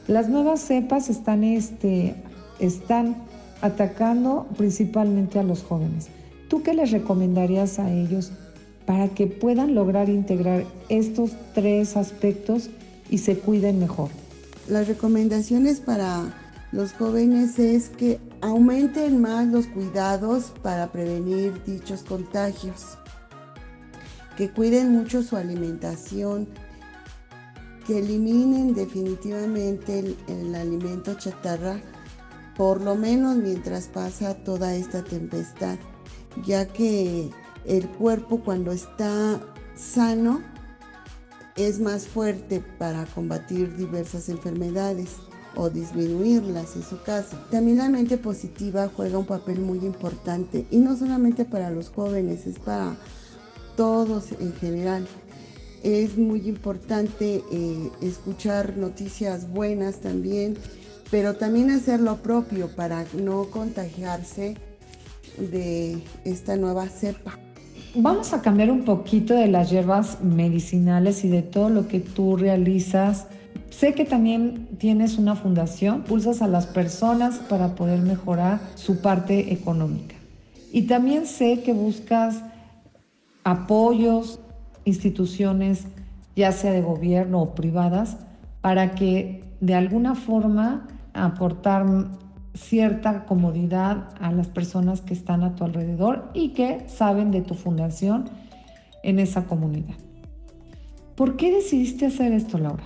Las 0.08 0.28
nuevas 0.28 0.60
cepas 0.60 1.10
están, 1.10 1.44
este, 1.44 2.14
están 2.60 3.16
atacando 3.60 4.46
principalmente 4.56 5.38
a 5.38 5.42
los 5.42 5.62
jóvenes. 5.62 6.08
¿Tú 6.48 6.62
qué 6.62 6.74
les 6.74 6.92
recomendarías 6.92 7.78
a 7.78 7.90
ellos 7.90 8.32
para 8.84 9.08
que 9.08 9.26
puedan 9.26 9.74
lograr 9.74 10.08
integrar 10.08 10.64
estos 10.88 11.32
tres 11.54 11.96
aspectos 11.96 12.70
y 13.10 13.18
se 13.18 13.36
cuiden 13.38 13.80
mejor? 13.80 14.10
Las 14.68 14.88
recomendaciones 14.88 15.78
para 15.78 16.34
los 16.72 16.92
jóvenes 16.92 17.58
es 17.60 17.88
que 17.88 18.18
aumenten 18.40 19.20
más 19.20 19.46
los 19.46 19.68
cuidados 19.68 20.52
para 20.60 20.90
prevenir 20.90 21.62
dichos 21.64 22.02
contagios, 22.02 22.98
que 24.36 24.50
cuiden 24.50 24.90
mucho 24.90 25.22
su 25.22 25.36
alimentación, 25.36 26.48
que 27.86 28.00
eliminen 28.00 28.74
definitivamente 28.74 30.16
el, 30.26 30.54
alimento 30.56 31.14
chatarra, 31.14 31.80
por 32.56 32.82
lo 32.82 32.96
menos 32.96 33.36
mientras 33.36 33.86
pasa 33.86 34.34
toda 34.34 34.74
esta 34.74 35.04
tempestad, 35.04 35.78
ya 36.44 36.66
que 36.66 37.30
el 37.64 37.88
cuerpo 37.90 38.40
cuando 38.40 38.72
está 38.72 39.40
sano 39.76 40.42
es 41.56 41.80
más 41.80 42.06
fuerte 42.06 42.62
para 42.78 43.06
combatir 43.06 43.76
diversas 43.76 44.28
enfermedades 44.28 45.16
o 45.54 45.70
disminuirlas 45.70 46.76
en 46.76 46.82
su 46.82 47.02
caso. 47.02 47.36
También 47.50 47.78
la 47.78 47.88
mente 47.88 48.18
positiva 48.18 48.90
juega 48.94 49.18
un 49.18 49.26
papel 49.26 49.60
muy 49.60 49.78
importante 49.78 50.66
y 50.70 50.78
no 50.78 50.96
solamente 50.96 51.44
para 51.44 51.70
los 51.70 51.88
jóvenes, 51.88 52.46
es 52.46 52.58
para 52.58 52.96
todos 53.76 54.32
en 54.32 54.52
general 54.54 55.06
es 55.86 56.18
muy 56.18 56.48
importante 56.48 57.44
eh, 57.52 57.90
escuchar 58.00 58.76
noticias 58.76 59.48
buenas 59.48 60.00
también, 60.00 60.56
pero 61.12 61.36
también 61.36 61.70
hacer 61.70 62.00
lo 62.00 62.16
propio 62.16 62.74
para 62.74 63.06
no 63.14 63.50
contagiarse 63.50 64.56
de 65.38 66.02
esta 66.24 66.56
nueva 66.56 66.88
cepa. 66.88 67.45
Vamos 67.94 68.32
a 68.34 68.42
cambiar 68.42 68.70
un 68.70 68.84
poquito 68.84 69.34
de 69.34 69.48
las 69.48 69.70
hierbas 69.70 70.22
medicinales 70.22 71.24
y 71.24 71.28
de 71.28 71.42
todo 71.42 71.70
lo 71.70 71.88
que 71.88 72.00
tú 72.00 72.36
realizas 72.36 73.26
Sé 73.76 73.92
que 73.92 74.06
también 74.06 74.68
tienes 74.78 75.18
una 75.18 75.36
fundación, 75.36 76.02
pulsas 76.02 76.40
a 76.40 76.48
las 76.48 76.66
personas 76.66 77.40
para 77.40 77.74
poder 77.74 78.00
mejorar 78.00 78.58
su 78.74 79.02
parte 79.02 79.52
económica. 79.52 80.14
Y 80.72 80.82
también 80.82 81.26
sé 81.26 81.62
que 81.62 81.74
buscas 81.74 82.42
apoyos, 83.44 84.40
instituciones, 84.86 85.84
ya 86.34 86.52
sea 86.52 86.72
de 86.72 86.80
gobierno 86.80 87.42
o 87.42 87.54
privadas, 87.54 88.16
para 88.62 88.94
que 88.94 89.44
de 89.60 89.74
alguna 89.74 90.14
forma 90.14 90.88
aportar 91.12 91.84
cierta 92.56 93.24
comodidad 93.26 94.08
a 94.20 94.32
las 94.32 94.48
personas 94.48 95.00
que 95.00 95.14
están 95.14 95.42
a 95.42 95.54
tu 95.54 95.64
alrededor 95.64 96.30
y 96.34 96.50
que 96.50 96.88
saben 96.88 97.30
de 97.30 97.42
tu 97.42 97.54
fundación 97.54 98.28
en 99.02 99.18
esa 99.18 99.44
comunidad. 99.44 99.94
¿Por 101.14 101.36
qué 101.36 101.52
decidiste 101.52 102.06
hacer 102.06 102.32
esto, 102.32 102.58
Laura? 102.58 102.84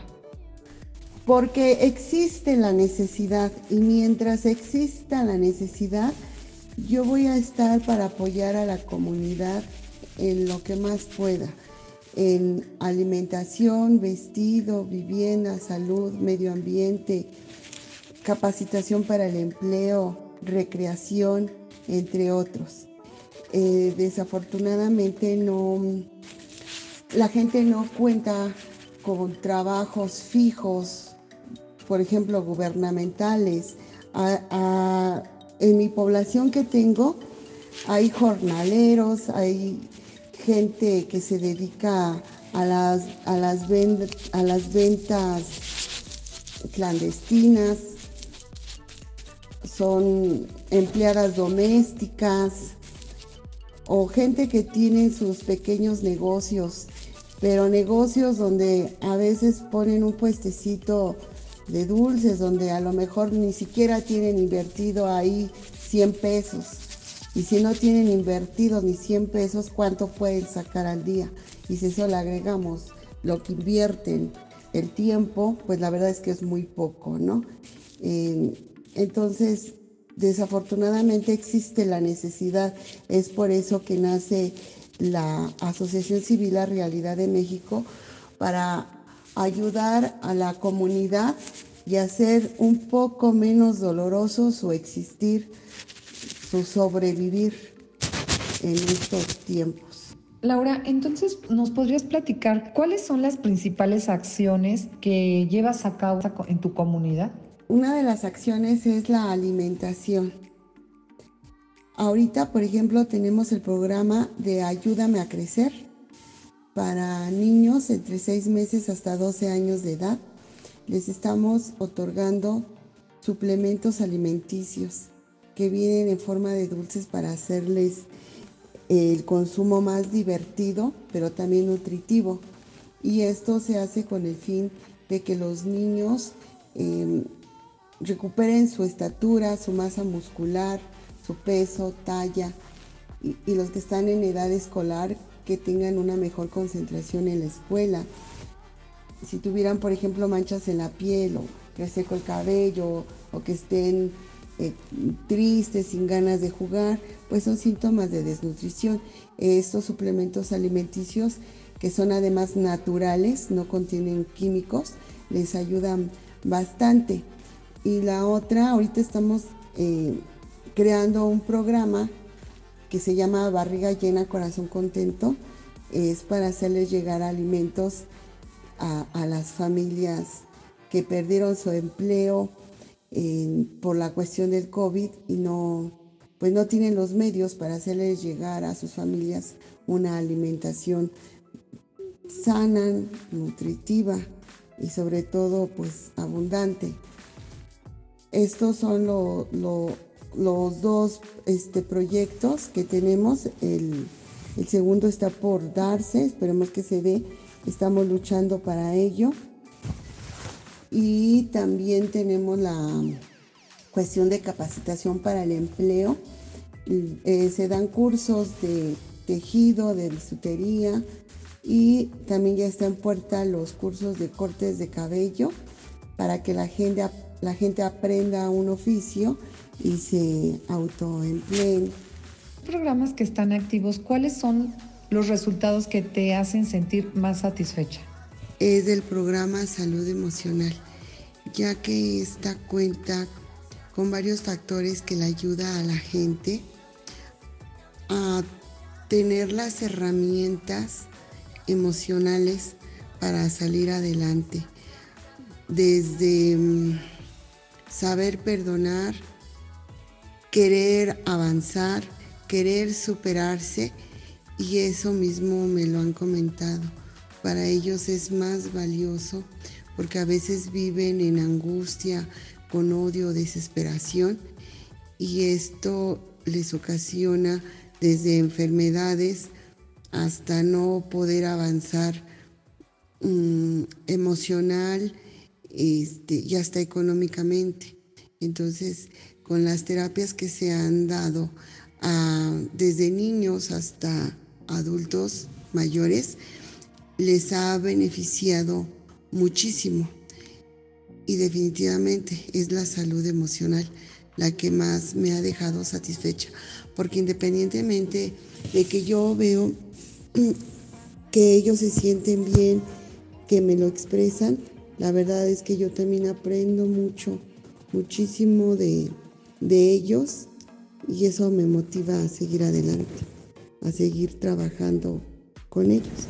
Porque 1.27 1.85
existe 1.87 2.57
la 2.57 2.73
necesidad 2.73 3.53
y 3.69 3.77
mientras 3.77 4.47
exista 4.47 5.25
la 5.25 5.37
necesidad, 5.37 6.13
yo 6.89 7.05
voy 7.05 7.27
a 7.27 7.37
estar 7.37 7.81
para 7.81 8.07
apoyar 8.07 8.57
a 8.57 8.65
la 8.65 8.79
comunidad 8.79 9.63
en 10.19 10.49
lo 10.49 10.63
que 10.63 10.77
más 10.77 11.05
pueda, 11.05 11.49
en 12.17 12.65
alimentación, 12.79 14.01
vestido, 14.01 14.85
vivienda, 14.85 15.59
salud, 15.59 16.13
medio 16.15 16.53
ambiente, 16.53 17.27
capacitación 18.23 19.05
para 19.05 19.27
el 19.27 19.37
empleo, 19.37 20.37
recreación, 20.43 21.51
entre 21.89 22.33
otros. 22.33 22.87
Eh, 23.53 23.95
desafortunadamente 23.97 25.37
no, 25.37 25.81
la 27.15 27.29
gente 27.29 27.63
no 27.63 27.89
cuenta 27.97 28.55
con 29.03 29.41
trabajos 29.41 30.23
fijos, 30.23 31.17
por 31.89 32.01
ejemplo, 32.01 32.43
gubernamentales. 32.43 33.77
en 35.61 35.77
mi 35.77 35.89
población 35.89 36.51
que 36.51 36.65
tengo 36.65 37.17
hay 37.87 38.11
jornaleros, 38.11 39.31
hay 39.31 39.81
gente 40.45 41.07
que 41.07 41.21
se 41.21 41.39
dedica 41.39 42.23
a 42.53 42.65
las, 42.65 43.03
a 43.25 43.37
las, 43.37 43.63
a 44.33 44.43
las 44.43 44.73
ventas 44.73 45.43
clandestinas, 46.73 47.79
son 49.81 50.47
empleadas 50.71 51.37
domésticas 51.37 52.75
o 53.87 54.09
gente 54.09 54.47
que 54.47 54.63
tiene 54.63 55.09
sus 55.09 55.39
pequeños 55.39 56.03
negocios, 56.03 56.87
pero 57.41 57.67
negocios 57.71 58.37
donde 58.37 58.95
a 59.01 59.17
veces 59.17 59.63
ponen 59.73 60.05
un 60.05 60.13
puestecito 60.13 61.17
de 61.69 61.87
dulces, 61.87 62.41
donde 62.41 62.73
a 62.73 62.81
lo 62.81 62.93
mejor 62.93 63.33
ni 63.33 63.55
siquiera 63.55 64.03
tienen 64.03 64.39
invertido 64.39 65.07
ahí 65.11 65.51
100 65.89 66.13
pesos. 66.13 66.67
Y 67.35 67.45
si 67.45 67.63
no 67.63 67.73
tienen 67.73 68.09
invertido 68.09 68.83
ni 68.83 68.93
100 68.93 69.29
pesos, 69.29 69.71
¿cuánto 69.75 70.09
pueden 70.09 70.47
sacar 70.47 70.87
al 70.87 71.07
día? 71.07 71.33
Y 71.71 71.79
si 71.79 71.87
eso 71.87 72.07
le 72.07 72.17
agregamos 72.17 72.89
lo 73.23 73.43
que 73.43 73.55
invierten, 73.55 74.31
el 74.75 74.91
tiempo, 74.91 75.57
pues 75.67 75.81
la 75.81 75.89
verdad 75.89 76.11
es 76.11 76.21
que 76.21 76.33
es 76.33 76.43
muy 76.43 76.65
poco, 76.65 77.19
¿no? 77.19 77.41
Entonces, 78.95 79.75
desafortunadamente 80.17 81.33
existe 81.33 81.85
la 81.85 82.01
necesidad, 82.01 82.75
es 83.09 83.29
por 83.29 83.51
eso 83.51 83.85
que 83.85 83.99
nace 83.99 84.53
la 84.99 85.53
Asociación 85.61 86.21
Civil 86.21 86.55
La 86.55 86.67
Realidad 86.67 87.17
de 87.17 87.29
México 87.29 87.85
para 88.39 88.87
ayudar 89.35 90.19
a 90.23 90.35
la 90.35 90.55
comunidad 90.55 91.35
y 91.87 91.97
hacer 91.97 92.55
un 92.59 92.77
poco 92.89 93.33
menos 93.33 93.81
doloroso 93.81 94.53
su 94.53 94.73
existir, 94.73 95.51
su 96.51 96.65
sobrevivir 96.65 97.55
en 98.63 98.75
estos 98.75 99.39
tiempos. 99.39 100.17
Laura, 100.43 100.83
entonces, 100.87 101.39
¿nos 101.51 101.71
podrías 101.71 102.03
platicar 102.03 102.73
cuáles 102.73 103.05
son 103.05 103.21
las 103.23 103.37
principales 103.37 104.09
acciones 104.09 104.89
que 105.01 105.47
llevas 105.51 105.85
a 105.85 105.97
cabo 105.97 106.21
en 106.47 106.61
tu 106.61 106.73
comunidad? 106.73 107.31
Una 107.71 107.95
de 107.95 108.03
las 108.03 108.25
acciones 108.25 108.85
es 108.85 109.09
la 109.09 109.31
alimentación. 109.31 110.33
Ahorita, 111.95 112.51
por 112.51 112.65
ejemplo, 112.65 113.07
tenemos 113.07 113.53
el 113.53 113.61
programa 113.61 114.29
de 114.39 114.65
Ayúdame 114.65 115.21
a 115.21 115.29
Crecer 115.29 115.73
para 116.75 117.31
niños 117.31 117.89
entre 117.91 118.19
6 118.19 118.49
meses 118.49 118.89
hasta 118.89 119.17
12 119.17 119.51
años 119.53 119.85
de 119.85 119.93
edad. 119.93 120.19
Les 120.89 121.09
estamos 121.09 121.75
otorgando 121.79 122.65
suplementos 123.21 124.01
alimenticios 124.01 125.03
que 125.55 125.71
vienen 125.71 126.09
en 126.09 126.19
forma 126.19 126.51
de 126.51 126.67
dulces 126.67 127.07
para 127.07 127.31
hacerles 127.31 127.99
el 128.89 129.25
consumo 129.25 129.81
más 129.81 130.11
divertido, 130.11 130.93
pero 131.13 131.31
también 131.31 131.67
nutritivo. 131.67 132.41
Y 133.01 133.21
esto 133.21 133.61
se 133.61 133.79
hace 133.79 134.07
con 134.07 134.27
el 134.27 134.35
fin 134.35 134.73
de 135.09 135.23
que 135.23 135.37
los 135.37 135.65
niños 135.67 136.33
em, 136.75 137.27
recuperen 138.01 138.69
su 138.69 138.85
estatura, 138.85 139.57
su 139.57 139.73
masa 139.73 140.05
muscular, 140.05 140.81
su 141.27 141.35
peso, 141.35 141.95
talla 142.05 142.53
y, 143.23 143.37
los 143.55 143.71
que 143.71 143.79
están 143.79 144.09
en 144.09 144.25
edad 144.25 144.51
escolar 144.51 145.17
que 145.45 145.57
tengan 145.57 145.99
una 145.99 146.17
mejor 146.17 146.49
concentración 146.49 147.29
en 147.29 147.41
la 147.41 147.47
escuela. 147.47 148.05
Si 149.27 149.39
tuvieran, 149.39 149.79
por 149.79 149.93
ejemplo, 149.93 150.29
manchas 150.29 150.69
en 150.69 150.79
la 150.79 150.89
piel 150.89 151.37
o 151.37 151.45
que 151.77 151.89
seco 151.89 152.15
el 152.15 152.23
cabello 152.23 153.05
o 153.33 153.43
que 153.43 153.53
estén 153.53 154.13
eh, 154.59 154.73
tristes, 155.29 155.89
sin 155.89 156.07
ganas 156.07 156.41
de 156.41 156.51
jugar, 156.51 156.99
pues 157.29 157.45
son 157.45 157.57
síntomas 157.57 158.11
de 158.11 158.23
desnutrición. 158.23 159.01
Estos 159.39 159.85
suplementos 159.85 160.53
alimenticios 160.53 161.37
que 161.79 161.91
son 161.91 162.13
además 162.13 162.57
naturales, 162.57 163.51
no 163.51 163.67
contienen 163.67 164.27
químicos, 164.35 164.93
les 165.31 165.55
ayudan 165.55 166.11
bastante. 166.45 167.25
Y 167.85 168.03
la 168.03 168.27
otra, 168.27 168.71
ahorita 168.71 169.01
estamos 169.01 169.45
eh, 169.77 170.19
creando 170.75 171.27
un 171.27 171.41
programa 171.41 172.11
que 172.91 172.99
se 172.99 173.15
llama 173.15 173.49
Barriga 173.51 173.93
Llena, 173.93 174.27
Corazón 174.27 174.67
Contento. 174.69 175.37
Es 175.93 176.23
para 176.23 176.49
hacerles 176.49 176.91
llegar 176.91 177.23
alimentos 177.23 178.05
a, 178.79 179.27
las 179.27 179.49
familias 179.49 180.43
que 180.91 181.03
perdieron 181.03 181.57
su 181.57 181.71
empleo 181.71 182.49
por 183.81 183.97
la 183.97 184.13
cuestión 184.15 184.51
del 184.51 184.71
COVID 184.71 185.11
y 185.29 185.37
no, 185.37 185.93
pues 186.39 186.53
no 186.53 186.67
tienen 186.67 186.95
los 186.95 187.13
medios 187.13 187.55
para 187.55 187.75
hacerles 187.75 188.23
llegar 188.23 188.65
a 188.65 188.75
sus 188.75 188.93
familias 188.93 189.57
una 189.87 190.17
alimentación 190.17 191.11
sana, 192.29 193.03
nutritiva 193.33 194.17
y 194.79 194.89
sobre 194.89 195.23
todo 195.23 195.67
pues 195.67 196.13
abundante. 196.17 196.95
Estos 198.33 198.77
son 198.77 199.07
los 199.07 200.81
dos 200.81 201.21
este, 201.47 201.83
proyectos 201.83 202.67
que 202.67 202.85
tenemos. 202.85 203.49
El, 203.61 204.07
segundo 204.69 205.09
está 205.09 205.31
por 205.31 205.75
darse, 205.75 206.25
esperemos 206.25 206.71
que 206.71 206.83
se 206.83 207.03
dé. 207.03 207.25
Estamos 207.67 208.07
luchando 208.07 208.61
para 208.61 208.95
ello. 208.95 209.33
Y 210.91 211.45
también 211.53 212.11
tenemos 212.11 212.59
la 212.59 213.03
cuestión 213.91 214.29
de 214.29 214.41
capacitación 214.41 215.19
para 215.19 215.43
el 215.43 215.53
empleo. 215.53 216.17
Eh, 216.87 217.51
se 217.55 217.69
dan 217.69 217.87
cursos 217.89 218.61
de 218.63 218.95
tejido, 219.27 219.95
de 219.95 220.09
bisutería 220.09 221.05
y 221.63 222.07
también 222.27 222.57
ya 222.57 222.67
está 222.67 222.87
en 222.87 222.97
puerta 222.97 223.45
los 223.45 223.73
cursos 223.73 224.19
de 224.19 224.29
cortes 224.29 224.79
de 224.79 224.89
cabello 224.89 225.51
para 226.17 226.43
que 226.43 226.55
la 226.55 226.67
gente 226.67 227.03
la 227.41 227.55
gente 227.55 227.83
aprenda 227.83 228.51
un 228.51 228.69
oficio 228.69 229.39
y 229.83 229.97
se 229.97 230.61
autoempleen. 230.69 231.91
Programas 232.67 233.15
que 233.15 233.25
están 233.25 233.53
activos, 233.53 233.99
¿cuáles 233.99 234.37
son 234.37 234.75
los 235.09 235.29
resultados 235.29 235.87
que 235.87 236.03
te 236.03 236.35
hacen 236.35 236.67
sentir 236.67 237.11
más 237.15 237.41
satisfecha? 237.41 238.01
Es 238.59 238.87
del 238.87 239.03
programa 239.03 239.67
Salud 239.67 240.07
Emocional, 240.07 240.73
ya 241.55 241.75
que 241.75 242.21
esta 242.21 242.57
cuenta 242.69 243.27
con 243.95 244.11
varios 244.11 244.43
factores 244.43 245.03
que 245.03 245.17
le 245.17 245.25
ayuda 245.25 245.81
a 245.81 245.83
la 245.83 245.97
gente 245.97 246.61
a 248.09 248.43
tener 249.09 249.53
las 249.53 249.83
herramientas 249.83 251.07
emocionales 251.67 252.77
para 253.19 253.49
salir 253.51 253.91
adelante. 253.91 254.65
Desde 255.69 256.57
mm, 256.57 256.99
saber 257.91 258.39
perdonar, 258.39 259.15
querer 260.51 261.23
avanzar, 261.27 262.03
querer 262.49 262.95
superarse 262.95 263.93
y 264.59 264.79
eso 264.79 265.13
mismo 265.13 265.67
me 265.67 265.85
lo 265.85 266.01
han 266.01 266.13
comentado. 266.13 266.83
Para 267.43 267.67
ellos 267.67 268.09
es 268.09 268.31
más 268.31 268.73
valioso 268.73 269.45
porque 269.97 270.19
a 270.19 270.25
veces 270.25 270.73
viven 270.73 271.21
en 271.21 271.39
angustia, 271.39 272.27
con 272.71 272.93
odio, 272.93 273.33
desesperación, 273.33 274.39
y 275.19 275.51
esto 275.51 276.19
les 276.45 276.73
ocasiona 276.73 277.63
desde 278.01 278.39
enfermedades 278.39 279.49
hasta 280.13 280.63
no 280.63 281.05
poder 281.11 281.45
avanzar 281.45 282.15
mm, 283.21 283.83
emocional 284.07 285.13
este, 285.75 286.37
y 286.37 286.57
hasta 286.57 286.81
económicamente. 286.81 287.97
Entonces, 288.41 289.09
con 289.43 289.65
las 289.65 289.85
terapias 289.85 290.35
que 290.35 290.49
se 290.49 290.73
han 290.73 291.07
dado 291.07 291.51
desde 292.73 293.11
niños 293.11 293.71
hasta 293.73 294.37
adultos 294.69 295.49
mayores, 295.73 296.39
les 297.19 297.53
ha 297.53 297.77
beneficiado 297.79 298.87
muchísimo. 299.31 300.09
Y 301.27 301.37
definitivamente 301.37 302.43
es 302.53 302.73
la 302.73 302.87
salud 302.87 303.25
emocional 303.27 303.89
la 304.37 304.51
que 304.51 304.71
más 304.71 305.15
me 305.15 305.33
ha 305.33 305.43
dejado 305.43 305.85
satisfecha, 305.85 306.49
porque 306.97 307.19
independientemente 307.19 308.33
de 308.73 308.85
que 308.85 309.05
yo 309.05 309.37
veo 309.37 309.73
que 311.31 311.55
ellos 311.55 311.81
se 311.81 311.91
sienten 311.91 312.51
bien, 312.51 312.81
que 313.49 313.61
me 313.61 313.77
lo 313.77 313.87
expresan, 313.87 314.59
la 315.01 315.13
verdad 315.13 315.49
es 315.49 315.63
que 315.63 315.79
yo 315.79 315.91
también 315.91 316.29
aprendo 316.29 316.85
mucho, 316.85 317.39
muchísimo 317.91 318.77
de, 318.77 319.09
de 319.61 319.93
ellos 319.93 320.47
y 321.09 321.25
eso 321.25 321.51
me 321.51 321.65
motiva 321.65 322.21
a 322.21 322.29
seguir 322.29 322.63
adelante, 322.63 323.25
a 323.81 323.93
seguir 323.93 324.39
trabajando 324.39 325.23
con 325.71 325.91
ellos 325.91 326.29